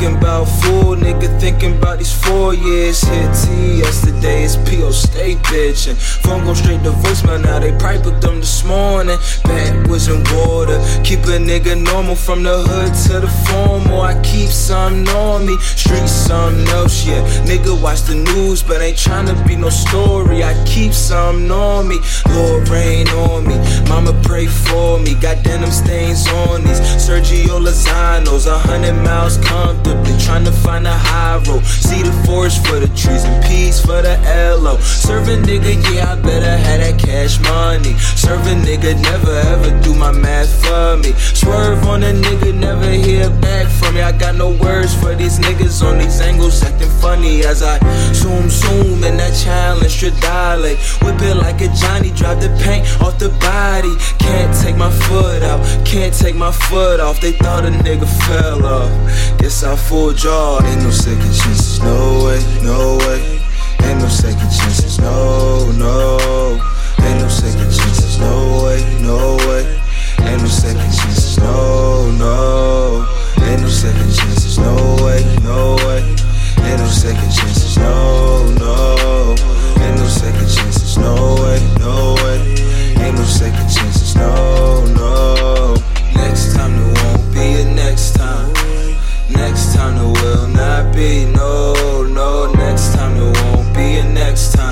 Thinking 0.00 0.16
about 0.16 0.59
nigga, 1.00 1.28
thinking 1.40 1.76
about 1.78 1.98
these 1.98 2.12
four 2.12 2.54
years. 2.54 3.00
Hit 3.02 3.30
T 3.34 3.78
yesterday, 3.78 4.44
it's 4.44 4.56
P.O. 4.56 4.90
Stay 4.90 5.34
bitchin'. 5.36 5.96
Phone 6.22 6.44
go 6.44 6.54
straight 6.54 6.82
to 6.84 6.90
voicemail, 6.90 7.42
now 7.42 7.58
they 7.58 7.72
probably 7.78 8.02
put 8.02 8.20
them 8.20 8.40
this 8.40 8.64
morning. 8.64 9.18
Backwards 9.44 10.08
in 10.08 10.22
water, 10.34 10.78
keep 11.02 11.20
a 11.20 11.38
nigga 11.38 11.80
normal 11.80 12.14
from 12.14 12.42
the 12.42 12.56
hood 12.58 12.92
to 13.06 13.20
the 13.20 13.30
formal. 13.48 14.02
I 14.02 14.20
keep 14.22 14.50
something 14.50 15.08
on 15.14 15.46
me, 15.46 15.56
street 15.58 16.08
something 16.08 16.66
else, 16.68 17.06
yeah. 17.06 17.22
Nigga 17.44 17.80
watch 17.82 18.02
the 18.02 18.14
news, 18.14 18.62
but 18.62 18.82
ain't 18.82 18.96
tryna 18.96 19.34
be 19.46 19.56
no 19.56 19.70
story. 19.70 20.44
I 20.44 20.52
keep 20.64 20.92
something 20.92 21.50
on 21.50 21.88
me, 21.88 21.98
Lord 22.28 22.68
rain 22.68 23.08
on 23.08 23.46
me. 23.46 23.56
Mama 23.88 24.12
pray 24.22 24.46
for 24.46 24.98
me, 24.98 25.14
got 25.14 25.42
denim 25.42 25.70
stains 25.70 26.26
on 26.28 26.62
these. 26.62 26.80
Sergio 26.80 27.58
Lozano's, 27.60 28.46
a 28.46 28.58
hundred 28.58 28.94
miles 28.94 29.36
comfortably, 29.38 30.12
tryna 30.12 30.52
find 30.62 30.86
a 30.90 30.98
high 30.98 31.38
road. 31.46 31.64
See 31.64 32.02
the 32.02 32.12
forest 32.26 32.66
for 32.66 32.78
the 32.78 32.88
trees 32.88 33.24
and 33.24 33.38
peace 33.44 33.80
for 33.80 34.02
the 34.02 34.16
LO. 34.60 34.78
Serving 34.78 35.42
nigga, 35.42 35.72
yeah, 35.88 36.12
I 36.12 36.14
better 36.16 36.56
have 36.66 36.80
that 36.82 36.98
cash 36.98 37.38
money. 37.40 37.94
Serving 38.24 38.60
nigga, 38.66 39.00
never 39.00 39.34
ever 39.52 39.70
do 39.82 39.94
my 39.94 40.12
math 40.12 40.50
for 40.62 40.96
me. 40.98 41.12
Swerve 41.40 41.86
on 41.86 42.02
a 42.02 42.12
nigga, 42.12 42.54
never 42.54 42.90
hear 42.90 43.30
back 43.40 43.66
from 43.68 43.94
me. 43.94 44.02
I 44.02 44.12
got 44.12 44.34
no 44.34 44.50
words 44.50 44.94
for 44.94 45.14
these 45.14 45.38
niggas 45.38 45.82
on 45.82 45.98
these 45.98 46.20
angles 46.20 46.62
acting 46.62 46.90
funny 47.00 47.44
as 47.44 47.62
I 47.62 47.78
zoom, 48.12 48.48
zoom 48.48 49.04
in 49.04 49.16
that 49.16 49.34
challenge 49.34 50.00
dilate. 50.20 50.78
Whip 51.02 51.20
it 51.22 51.36
like 51.36 51.60
a 51.60 51.68
Johnny, 51.74 52.10
drop 52.10 52.40
the 52.40 52.48
paint 52.64 52.84
off 53.00 53.18
the 53.18 53.30
body. 53.40 53.94
Can't 54.18 54.52
take 54.62 54.76
my 54.76 54.90
foot 54.90 55.42
out, 55.42 55.60
can't 55.84 56.14
take 56.14 56.36
my 56.36 56.52
foot 56.52 57.00
off. 57.00 57.20
They 57.20 57.32
thought 57.32 57.64
a 57.64 57.70
nigga 57.70 58.08
fell 58.26 58.64
off. 58.64 58.90
Guess 59.38 59.64
I 59.64 59.76
fooled 59.76 60.22
y'all. 60.22 60.60
Ain't 60.80 60.88
no 60.88 60.96
second 60.96 61.34
chances, 61.34 61.82
no 61.82 62.24
way, 62.24 62.40
no 62.62 62.96
way. 63.04 63.38
Ain't 63.84 64.00
no 64.00 64.08
second 64.08 64.48
chances, 64.50 64.98
no, 64.98 65.70
no. 65.72 66.58
Ain't 67.04 67.20
no 67.20 67.28
second 67.28 67.70
chances, 67.70 68.18
no 68.18 68.64
way, 68.64 68.80
no 69.02 69.36
way. 69.46 69.78
Ain't 70.20 70.40
no 70.40 70.48
second 70.48 70.90
chances, 70.90 71.36
no, 71.36 72.10
no. 72.12 73.06
Ain't 73.42 73.60
no 73.60 73.68
second 73.68 74.10
chances, 74.10 74.58
no 74.58 74.96
way, 75.04 75.22
no 75.44 75.76
way. 75.84 76.00
Ain't 76.64 76.80
no 76.80 76.86
second 76.88 77.30
chances, 77.30 77.76
no, 77.76 78.46
no. 78.54 79.36
Ain't 79.84 79.98
no 79.98 80.06
second 80.08 80.48
chances, 80.48 80.96
no 80.96 81.36
way, 81.42 81.60
no 81.78 82.14
way. 82.24 82.54
Ain't 83.04 83.18
no 83.18 83.24
second 83.24 83.68
chances, 83.68 84.16
no, 84.16 84.79
no. 84.79 84.79
Be 91.00 91.24
no, 91.24 92.02
no. 92.02 92.52
Next 92.52 92.92
time 92.94 93.14
there 93.14 93.32
won't 93.42 93.74
be 93.74 93.96
a 93.96 94.04
next 94.04 94.52
time. 94.52 94.69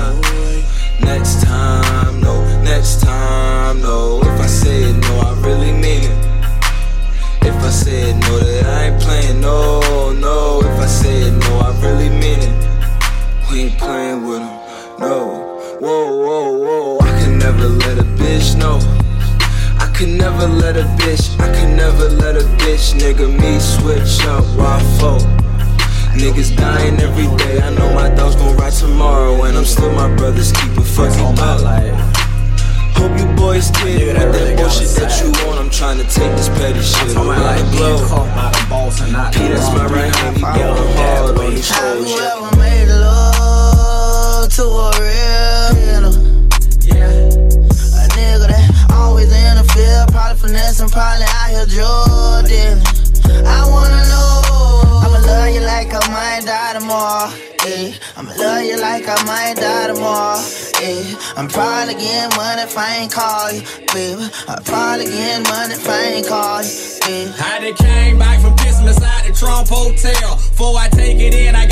I'm 64.47 64.63
probably 64.63 65.05
getting 65.05 65.43
money 65.43 65.73
if 65.73 65.87
I 65.87 66.01
ain't 66.17 66.27
call 66.27 66.63
you. 66.63 66.69
Yeah. 67.07 67.33
I 67.39 67.59
done 67.61 67.75
came 67.75 68.19
back 68.19 68.41
from 68.41 68.55
Christmas 68.57 69.01
out 69.01 69.25
the 69.25 69.33
Trump 69.33 69.67
Hotel. 69.67 70.35
Before 70.35 70.77
I 70.77 70.89
take 70.89 71.17
it 71.19 71.33
in, 71.33 71.55
I 71.55 71.68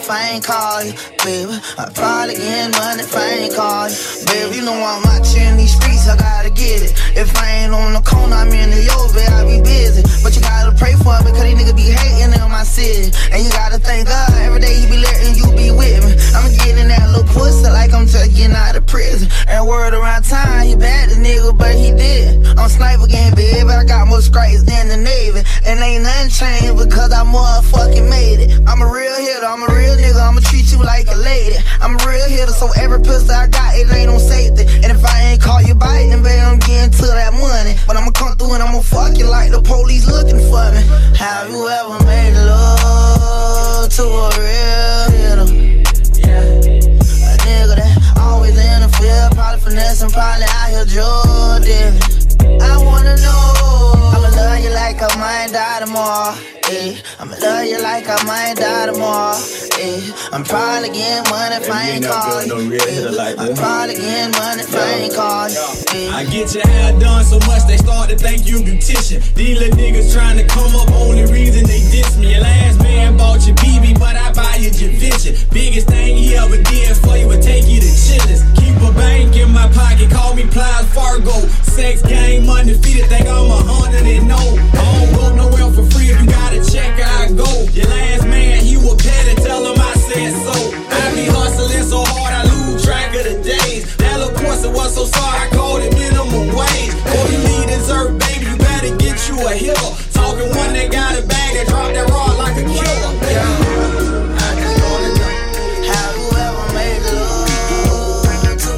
if 0.00 0.10
I 0.10 0.30
ain't 0.30 0.44
call 0.44 0.82
you, 0.82 0.92
baby. 1.24 1.60
I'm 1.76 1.92
probably 1.92 2.34
getting 2.34 2.72
money 2.72 3.02
if 3.04 3.14
I 3.14 3.44
ain't 3.44 3.54
call 3.54 3.88
you, 3.88 3.96
baby. 4.26 4.56
You 4.56 4.62
know 4.64 4.72
I'm 4.72 5.04
in 5.36 5.56
these 5.56 5.76
streets, 5.76 6.08
I 6.08 6.16
gotta 6.16 6.50
get 6.50 6.82
it. 6.82 6.92
If 7.16 7.36
I 7.36 7.64
ain't 7.64 7.74
on 7.74 7.92
the 7.92 8.00
corner, 8.00 8.34
I'm 8.34 8.48
in 8.48 8.70
the 8.70 8.80
Yobe, 8.80 9.20
I 9.20 9.44
be 9.44 9.60
busy. 9.60 10.02
But 10.24 10.34
you 10.34 10.40
gotta 10.40 10.72
pray 10.76 10.94
for 10.96 11.14
me, 11.20 11.30
cause 11.30 11.44
these 11.44 11.56
niggas 11.58 11.76
be 11.76 11.92
hating 11.92 12.32
in 12.32 12.48
my 12.48 12.64
city. 12.64 13.12
And 13.32 13.44
you 13.44 13.50
gotta 13.50 13.78
thank 13.78 14.08
God, 14.08 14.32
every 14.40 14.60
day 14.60 14.74
he 14.80 14.86
be 14.88 14.98
letting 14.98 15.36
you 15.36 15.46
be 15.52 15.70
with 15.70 16.00
me. 16.04 16.12
I'm 16.32 16.48
getting 16.56 16.88
that 16.88 17.04
little 17.12 17.28
pussy 17.30 17.68
like 17.68 17.92
I'm 17.92 18.06
just 18.06 18.34
getting 18.34 18.56
out 18.56 18.76
of 18.76 18.86
prison. 18.86 19.28
And 19.48 19.66
word 19.66 19.94
around 19.94 20.24
town, 20.24 20.64
he 20.64 20.76
bad 20.76 21.10
the 21.10 21.16
nigga, 21.16 21.56
but 21.56 21.74
he 21.74 21.92
did. 21.92 22.46
I'm 22.58 22.68
sniper 22.68 23.06
game, 23.06 23.34
baby, 23.34 23.68
I 23.68 23.84
got 23.84 24.08
more 24.08 24.22
strikes 24.22 24.62
than 24.62 24.88
the 24.88 24.96
Navy. 24.96 25.42
And 25.66 25.78
ain't 25.80 26.04
nothing 26.04 26.30
changed 26.30 26.76
because 26.78 27.12
I 27.12 27.22
motherfucking 27.22 28.08
made 28.08 28.40
it. 28.40 28.62
I'm 28.66 28.80
a 28.82 28.88
real 28.88 29.16
hitter, 29.16 29.46
I'm 29.46 29.62
a 29.62 29.70
real 29.74 29.89
you 30.80 30.86
like 30.86 31.08
a 31.08 31.16
lady. 31.16 31.56
I'm 31.80 31.94
a 31.94 32.06
real 32.06 32.28
hitter, 32.28 32.52
so 32.52 32.68
every 32.76 33.00
pistol 33.00 33.34
I 33.34 33.46
got, 33.46 33.76
it 33.76 33.90
ain't 33.92 34.10
on 34.10 34.18
safety. 34.18 34.64
And 34.82 34.92
if 34.92 35.04
I 35.04 35.32
ain't 35.32 35.42
call 35.42 35.62
you 35.62 35.74
biting, 35.74 36.22
baby, 36.22 36.40
I'm 36.40 36.58
getting 36.58 36.90
to 36.90 37.06
that 37.06 37.32
money. 37.32 37.76
But 37.86 37.96
I'ma 37.96 38.10
come 38.12 38.36
through 38.36 38.54
and 38.54 38.62
I'ma 38.62 38.80
fuck 38.80 39.16
you 39.18 39.26
like 39.26 39.50
the 39.50 39.62
police 39.62 40.06
looking 40.06 40.40
for 40.48 40.64
me. 40.72 40.82
Have 41.16 41.50
you 41.50 41.68
ever 41.68 42.04
made 42.04 42.34
love 42.34 43.88
to 43.90 44.04
a 44.04 44.28
real 44.40 45.04
hitter? 45.16 45.48
Yeah. 46.20 46.40
A 47.28 47.36
nigga 47.44 47.76
that 47.76 48.16
always 48.18 48.56
in 48.56 48.80
the 48.82 48.90
field, 48.96 49.36
probably 49.36 49.60
finessing, 49.60 50.10
probably 50.10 50.44
out 50.48 50.70
here 50.70 50.84
drug 50.84 51.64
dealing. 51.64 52.60
I 52.60 52.76
wanna 52.76 53.16
know, 53.16 53.59
like 55.00 55.16
I 55.16 55.18
might 55.18 55.52
die 55.52 55.80
tomorrow. 55.80 56.36
Eh. 56.70 56.96
I'ma 57.18 57.34
love 57.40 57.64
you 57.64 57.80
like 57.82 58.06
I 58.08 58.22
might 58.24 58.56
die 58.56 58.86
tomorrow. 58.86 59.38
Eh. 59.78 60.12
I'm 60.32 60.44
probably 60.44 60.90
getting 60.90 61.24
money 61.30 61.56
if 61.56 61.70
I 61.70 61.90
ain't 61.90 62.04
call 62.04 62.44
you. 62.44 62.76
Eh. 62.76 63.08
I'm 63.38 63.56
probably 63.56 63.94
getting 63.96 64.32
money 64.32 64.62
if 64.62 64.74
I 64.74 64.92
ain't 65.00 65.14
call 65.14 65.48
you. 65.48 65.64
Eh. 65.94 66.10
I 66.12 66.24
get 66.24 66.54
your 66.54 66.66
hair 66.66 66.98
done 67.00 67.24
so 67.24 67.38
much 67.46 67.66
they 67.66 67.78
start 67.78 68.10
to 68.10 68.16
think 68.16 68.46
you 68.46 68.58
beautician. 68.60 69.22
These 69.34 69.58
little 69.58 69.78
niggas 69.78 70.12
trying 70.12 70.36
to 70.36 70.46
come 70.46 70.74
up, 70.76 70.90
only 70.92 71.24
reason 71.32 71.64
they 71.64 71.80
diss 71.90 72.18
me. 72.18 72.32
Your 72.32 72.42
last 72.42 72.82
man 72.82 73.16
bought 73.16 73.46
you 73.46 73.54
BB, 73.54 73.98
but 73.98 74.16
I 74.16 74.32
buy 74.32 74.56
you 74.56 74.70
Givenchy. 74.70 75.32
Biggest 75.50 75.88
thing 75.88 76.16
he 76.16 76.36
ever 76.36 76.60
did 76.62 76.96
for 76.98 77.16
you 77.16 77.26
would 77.28 77.42
take 77.42 77.66
you 77.66 77.80
to 77.80 77.88
Chili's. 77.88 78.44
Keep 78.60 78.76
a 78.82 78.92
bank 78.92 79.34
in 79.34 79.50
my 79.50 79.66
pocket, 79.72 80.10
call 80.10 80.34
me 80.34 80.44
Plies 80.46 80.92
Fargo. 80.92 81.32
Sex 81.64 82.02
game 82.02 82.48
undefeated, 82.50 83.06
think 83.06 83.26
I'm 83.26 83.48
a 83.48 83.62
hundred 83.64 84.06
and 84.06 84.28
no. 84.28 84.89
I 84.90 85.06
don't 85.06 85.14
go 85.14 85.30
nowhere 85.34 85.70
for 85.72 85.84
free 85.94 86.10
if 86.10 86.20
you 86.20 86.26
gotta 86.26 86.60
check, 86.66 86.98
I 86.98 87.30
go. 87.32 87.46
Your 87.72 87.86
last 87.86 88.26
man, 88.26 88.58
he 88.64 88.76
was 88.76 88.96
petty, 88.96 89.34
tell 89.42 89.64
him 89.64 89.78
I 89.80 89.94
said 89.94 90.32
so. 90.34 90.54
I 90.90 91.14
be 91.14 91.26
hustling 91.30 91.84
so 91.84 92.02
hard, 92.02 92.34
I 92.34 92.42
lose 92.50 92.84
track 92.84 93.14
of 93.14 93.24
the 93.24 93.38
days. 93.42 93.96
That 93.96 94.18
little 94.18 94.34
pussy 94.34 94.68
was 94.68 94.94
so 94.94 95.04
sorry, 95.04 95.46
I 95.46 95.50
called 95.54 95.82
it 95.82 95.94
minimum 95.94 96.50
wage. 96.50 96.92
Boy, 97.06 97.26
you 97.30 97.38
need 97.46 97.68
dessert, 97.70 98.18
baby, 98.18 98.50
you 98.50 98.56
better 98.58 98.96
get 98.96 99.16
you 99.28 99.38
a 99.46 99.54
hitter. 99.54 99.90
Talking 100.12 100.50
one 100.58 100.72
that 100.74 100.90
got 100.90 101.14
a 101.18 101.22
bag 101.22 101.54
that 101.54 101.68
dropped 101.68 101.94
that 101.94 102.10
rod 102.10 102.36
like 102.36 102.56
a 102.58 102.66
killer. 102.66 103.12
Yeah. 103.30 103.46
I 104.42 104.50
just 104.58 104.76
wanna 104.82 105.14
know, 105.14 105.30
have 105.86 106.14
you 106.18 106.34
ever 106.34 106.66
made 106.74 107.02
love 107.14 107.46
to 108.58 108.74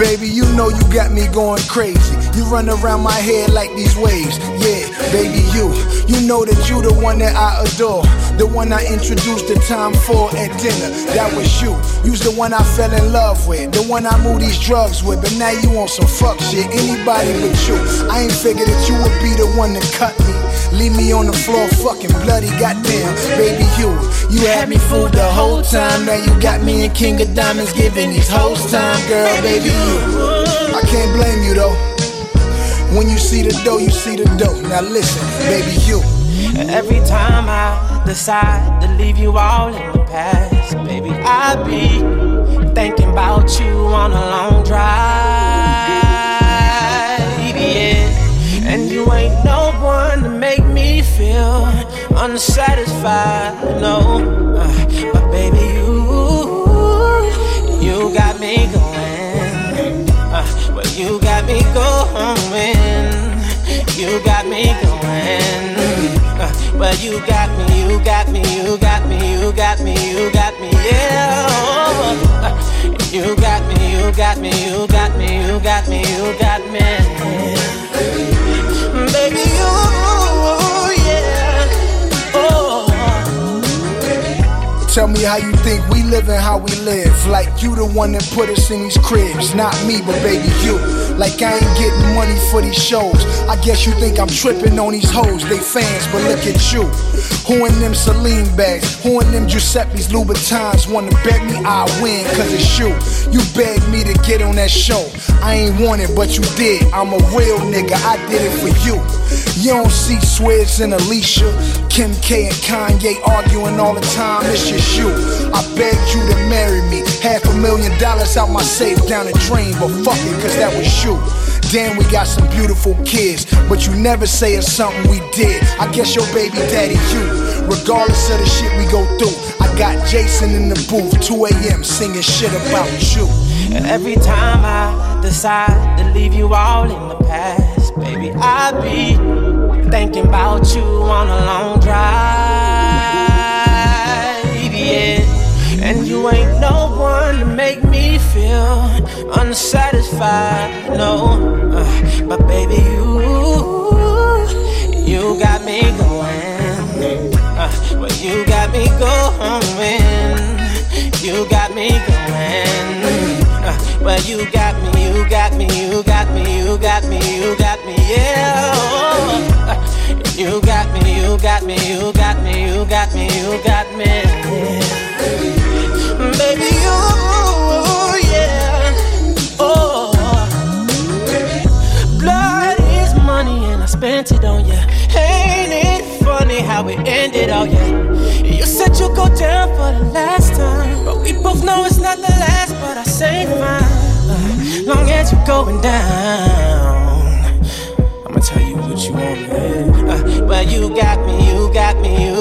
Baby, 0.00 0.28
you 0.32 0.48
know 0.56 0.68
you 0.72 0.84
got 0.88 1.12
me 1.12 1.28
going 1.28 1.60
crazy. 1.68 2.19
You 2.34 2.44
run 2.46 2.68
around 2.68 3.02
my 3.02 3.12
head 3.12 3.50
like 3.50 3.70
these 3.74 3.96
waves. 3.96 4.38
Yeah, 4.62 4.86
baby, 5.10 5.42
you. 5.50 5.74
You 6.06 6.26
know 6.26 6.44
that 6.44 6.58
you 6.70 6.82
the 6.82 6.94
one 6.94 7.18
that 7.18 7.34
I 7.34 7.62
adore. 7.62 8.02
The 8.38 8.46
one 8.46 8.72
I 8.72 8.86
introduced 8.86 9.48
the 9.48 9.58
time 9.66 9.94
for 10.06 10.30
at 10.34 10.50
dinner. 10.62 10.90
That 11.14 11.34
was 11.34 11.50
you. 11.60 11.74
You's 12.06 12.20
the 12.20 12.30
one 12.32 12.52
I 12.52 12.62
fell 12.62 12.92
in 12.92 13.12
love 13.12 13.46
with. 13.46 13.72
The 13.72 13.82
one 13.82 14.06
I 14.06 14.16
moved 14.22 14.40
these 14.40 14.58
drugs 14.58 15.02
with. 15.02 15.22
But 15.22 15.34
now 15.38 15.50
you 15.50 15.76
on 15.78 15.88
some 15.88 16.06
fuck 16.06 16.38
shit. 16.40 16.66
Anybody 16.70 17.34
but 17.42 17.54
you. 17.66 17.76
I 18.10 18.22
ain't 18.22 18.32
figured 18.32 18.66
that 18.66 18.82
you 18.88 18.94
would 18.98 19.16
be 19.22 19.34
the 19.34 19.50
one 19.58 19.74
to 19.74 19.82
cut 19.98 20.14
me. 20.24 20.34
Leave 20.78 20.94
me 20.96 21.12
on 21.12 21.26
the 21.26 21.34
floor 21.34 21.66
fucking 21.82 22.14
bloody. 22.22 22.50
Goddamn, 22.62 23.14
baby, 23.36 23.66
you. 23.78 23.90
You 24.30 24.46
had 24.46 24.68
me 24.68 24.78
fooled 24.78 25.12
the 25.12 25.26
whole 25.30 25.62
time. 25.62 26.06
Now 26.06 26.14
you 26.14 26.30
got 26.40 26.62
me 26.62 26.86
in 26.86 26.92
King 26.92 27.20
of 27.20 27.34
Diamonds 27.34 27.72
giving 27.72 28.10
these 28.10 28.30
hoes 28.30 28.70
time. 28.70 28.98
Girl, 29.08 29.30
baby, 29.42 29.66
you. 29.66 29.98
I 30.74 30.82
can't 30.86 31.10
blame 31.14 31.42
you 31.42 31.54
though. 31.54 31.89
When 32.96 33.08
you 33.08 33.18
see 33.18 33.42
the 33.42 33.52
dough, 33.64 33.78
you 33.78 33.90
see 33.90 34.16
the 34.16 34.24
dough. 34.36 34.60
Now 34.62 34.80
listen, 34.80 35.22
baby, 35.48 35.76
you. 35.86 36.02
Every 36.68 37.00
time 37.06 37.46
I 37.48 38.02
decide 38.04 38.80
to 38.82 38.88
leave 38.94 39.16
you 39.16 39.36
all 39.38 39.68
in 39.68 39.92
the 39.92 39.98
past, 40.06 40.74
baby, 40.84 41.10
I 41.10 41.54
be 41.64 42.00
thinking 42.74 43.10
about 43.10 43.60
you 43.60 43.70
on 44.02 44.10
a 44.12 44.20
long 44.34 44.64
drive, 44.64 44.80
yeah. 47.56 48.66
And 48.66 48.90
you 48.90 49.12
ain't 49.12 49.44
no 49.44 49.70
one 49.80 50.22
to 50.24 50.28
make 50.28 50.64
me 50.66 51.02
feel 51.02 51.66
unsatisfied, 52.16 53.80
no. 53.80 54.56
Uh, 54.58 55.12
but 55.12 55.30
baby, 55.30 55.58
you, 55.74 55.89
Well, 66.90 66.98
you 66.98 67.24
got 67.24 67.48
me, 67.56 67.88
you 67.88 68.02
got 68.04 68.28
me, 68.32 68.40
you 68.40 68.76
got 68.76 69.06
me, 69.06 69.14
you 69.40 69.52
got 69.52 69.78
me, 69.78 69.94
you 70.10 70.28
got 70.32 70.60
me, 70.60 70.70
yeah. 70.72 72.50
You 73.12 73.36
got 73.36 73.62
me, 73.68 73.92
you 73.92 74.10
got 74.10 74.38
me, 74.38 74.50
you 74.66 74.88
got 74.88 75.16
me, 75.16 75.46
you 75.46 75.60
got 75.60 75.88
me, 75.88 76.00
you 76.00 76.36
got 76.40 76.60
me. 76.72 76.80
Baby, 79.12 79.38
you, 79.54 79.70
yeah. 81.06 82.34
Oh. 82.34 82.88
Me 85.20 85.26
how 85.26 85.36
you 85.36 85.52
think 85.56 85.86
we 85.90 86.02
living 86.04 86.40
how 86.40 86.56
we 86.56 86.74
live. 86.76 87.12
Like 87.26 87.62
you 87.62 87.76
the 87.76 87.84
one 87.84 88.12
that 88.12 88.24
put 88.32 88.48
us 88.48 88.70
in 88.70 88.80
these 88.80 88.96
cribs. 88.96 89.54
Not 89.54 89.76
me, 89.84 90.00
but 90.00 90.16
baby 90.22 90.48
you. 90.64 90.80
Like 91.20 91.42
I 91.42 91.60
ain't 91.60 91.76
getting 91.76 92.14
money 92.16 92.40
for 92.50 92.62
these 92.62 92.82
shows. 92.82 93.20
I 93.44 93.60
guess 93.60 93.84
you 93.84 93.92
think 94.00 94.18
I'm 94.18 94.28
tripping 94.28 94.78
on 94.78 94.92
these 94.92 95.10
hoes. 95.10 95.44
They 95.44 95.58
fans, 95.58 96.06
but 96.08 96.24
look 96.24 96.40
at 96.48 96.56
you. 96.72 96.88
Who 97.44 97.66
in 97.66 97.78
them 97.80 97.94
Celine 97.94 98.48
bags? 98.56 98.96
Who 99.02 99.20
in 99.20 99.30
them 99.30 99.46
Giuseppe's 99.46 100.08
Louboutins 100.08 100.90
wanna 100.90 101.12
bet 101.22 101.44
me 101.44 101.60
I 101.66 101.84
win? 102.00 102.24
Cause 102.36 102.50
it's 102.54 102.78
you. 102.78 102.88
You 103.28 103.44
begged 103.52 103.86
me 103.92 104.02
to 104.04 104.14
get 104.24 104.40
on 104.40 104.56
that 104.56 104.70
show. 104.70 105.04
I 105.42 105.68
ain't 105.68 105.80
want 105.84 106.00
it, 106.00 106.16
but 106.16 106.32
you 106.38 106.44
did. 106.56 106.82
I'm 106.94 107.12
a 107.12 107.20
real 107.36 107.60
nigga. 107.68 107.92
I 108.08 108.16
did 108.30 108.40
it 108.40 108.56
for 108.56 108.72
you. 108.88 108.96
You 109.60 109.72
don't 109.72 109.90
see 109.90 110.16
Swizz 110.16 110.82
and 110.82 110.94
Alicia, 110.94 111.52
Kim 111.90 112.14
K 112.22 112.46
and 112.46 112.56
Kanye 112.64 113.20
arguing 113.28 113.78
all 113.78 113.92
the 113.92 114.00
time. 114.16 114.46
It's 114.46 114.66
just 114.66 114.96
you. 114.96 115.09
I 115.52 115.60
begged 115.76 116.14
you 116.14 116.20
to 116.28 116.36
marry 116.48 116.82
me. 116.90 117.02
Half 117.22 117.44
a 117.44 117.54
million 117.56 117.96
dollars 117.98 118.36
out 118.36 118.50
my 118.50 118.62
safe 118.62 118.98
down 119.06 119.26
the 119.26 119.32
drain, 119.46 119.72
but 119.78 119.88
fuck 120.04 120.18
it, 120.26 120.40
cause 120.40 120.56
that 120.56 120.72
was 120.76 120.88
you. 121.04 121.18
Damn, 121.70 121.96
we 121.96 122.04
got 122.10 122.26
some 122.26 122.48
beautiful 122.50 122.94
kids, 123.04 123.46
but 123.68 123.86
you 123.86 123.94
never 123.94 124.26
say 124.26 124.54
it's 124.54 124.72
something 124.72 125.08
we 125.10 125.20
did. 125.30 125.62
I 125.78 125.90
guess 125.92 126.16
your 126.16 126.26
baby 126.34 126.56
daddy, 126.56 126.98
you. 127.14 127.24
Regardless 127.70 128.30
of 128.30 128.40
the 128.40 128.46
shit 128.46 128.72
we 128.76 128.90
go 128.90 129.06
through, 129.18 129.36
I 129.60 129.72
got 129.78 130.04
Jason 130.08 130.50
in 130.50 130.68
the 130.68 130.74
booth, 130.90 131.20
2 131.22 131.44
a.m., 131.46 131.84
singing 131.84 132.22
shit 132.22 132.50
about 132.50 132.90
you. 133.14 133.28
And 133.72 133.86
every 133.86 134.16
time 134.16 134.64
I 134.64 135.20
decide 135.22 135.98
to 135.98 136.12
leave 136.12 136.34
you 136.34 136.52
all 136.52 136.90
in 136.90 137.08
the 137.08 137.24
past, 137.26 137.94
baby, 138.00 138.32
I 138.34 138.72
be 138.82 139.90
thinking 139.90 140.26
about 140.26 140.74
you 140.74 140.82
on 140.82 141.28
a 141.28 141.46
long 141.46 141.78
drive. 141.78 142.59
And 145.90 146.06
you 146.06 146.30
ain't 146.30 146.60
no 146.60 146.94
one 146.96 147.40
to 147.40 147.44
make 147.44 147.82
me 147.82 148.16
feel 148.16 148.94
unsatisfied, 149.40 150.88
no. 150.96 151.72
Uh, 151.74 152.28
but 152.28 152.46
baby, 152.46 152.76
you, 152.76 153.18
you 155.02 155.36
got 155.40 155.64
me 155.64 155.80
going. 155.98 157.34
Uh, 157.58 157.68
well, 157.98 158.12
you 158.22 158.46
got 158.46 158.70
me 158.70 158.86
going. 159.02 160.46
You 161.26 161.50
got 161.50 161.74
me 161.74 161.88
going. 161.88 163.02
Uh, 163.66 163.98
well, 164.00 164.22
you 164.22 164.48
got 164.52 164.80
me, 164.94 165.12
you 165.12 165.28
got 165.28 165.56
me, 165.56 165.66
you 165.90 166.04
got 166.04 166.32
me, 166.32 166.58
you 166.60 166.78
got 166.78 167.02
me, 167.08 167.18
you 167.34 167.58
got 167.58 167.84
me, 167.84 167.96
yeah. 168.08 168.70
Oh, 168.76 169.66
uh, 169.66 170.30
you 170.36 170.60
got 170.60 170.86
me, 170.92 171.20
you 171.20 171.36
got 171.38 171.64
me, 171.64 171.74
you 171.74 172.12
got 172.12 172.40
me, 172.44 172.64
you 172.64 172.84
got 172.84 173.12
me, 173.12 173.26
you 173.26 173.60
got 173.64 173.92
me. 173.96 174.04
Yeah 174.04 174.99
baby, 176.54 176.74
you, 176.84 176.98
yeah. 178.32 178.94
Oh, 179.58 180.10
blood 182.18 182.78
is 182.80 183.14
money, 183.22 183.64
and 183.66 183.82
I 183.82 183.86
spent 183.86 184.32
it 184.32 184.44
on 184.44 184.64
you. 184.66 184.80
Ain't 185.16 185.72
it 185.72 186.24
funny 186.24 186.60
how 186.60 186.88
it 186.88 186.98
ended 187.06 187.50
all, 187.50 187.66
yeah? 187.66 187.88
You 188.42 188.64
said 188.64 188.98
you'd 188.98 189.14
go 189.14 189.28
down 189.36 189.68
for 189.76 189.98
the 189.98 190.10
last 190.12 190.54
time, 190.54 191.04
but 191.04 191.20
we 191.20 191.32
both 191.32 191.64
know 191.64 191.84
it's 191.84 191.98
not 191.98 192.16
the 192.16 192.34
last. 192.44 192.72
But 192.80 192.96
I 192.98 193.04
say 193.04 193.46
fine, 193.46 194.86
long 194.86 195.08
as 195.10 195.32
you're 195.32 195.46
going 195.46 195.80
down. 195.80 197.60
I'ma 198.26 198.40
tell 198.40 198.62
you 198.62 198.76
what 198.76 198.98
you 199.06 199.12
want, 199.12 199.40
man. 199.48 200.10
Uh, 200.10 200.46
well, 200.46 200.64
you 200.64 200.88
got 200.94 201.24
me, 201.26 201.34
you 201.48 201.72
got 201.72 201.96
me, 202.00 202.26
you. 202.26 202.39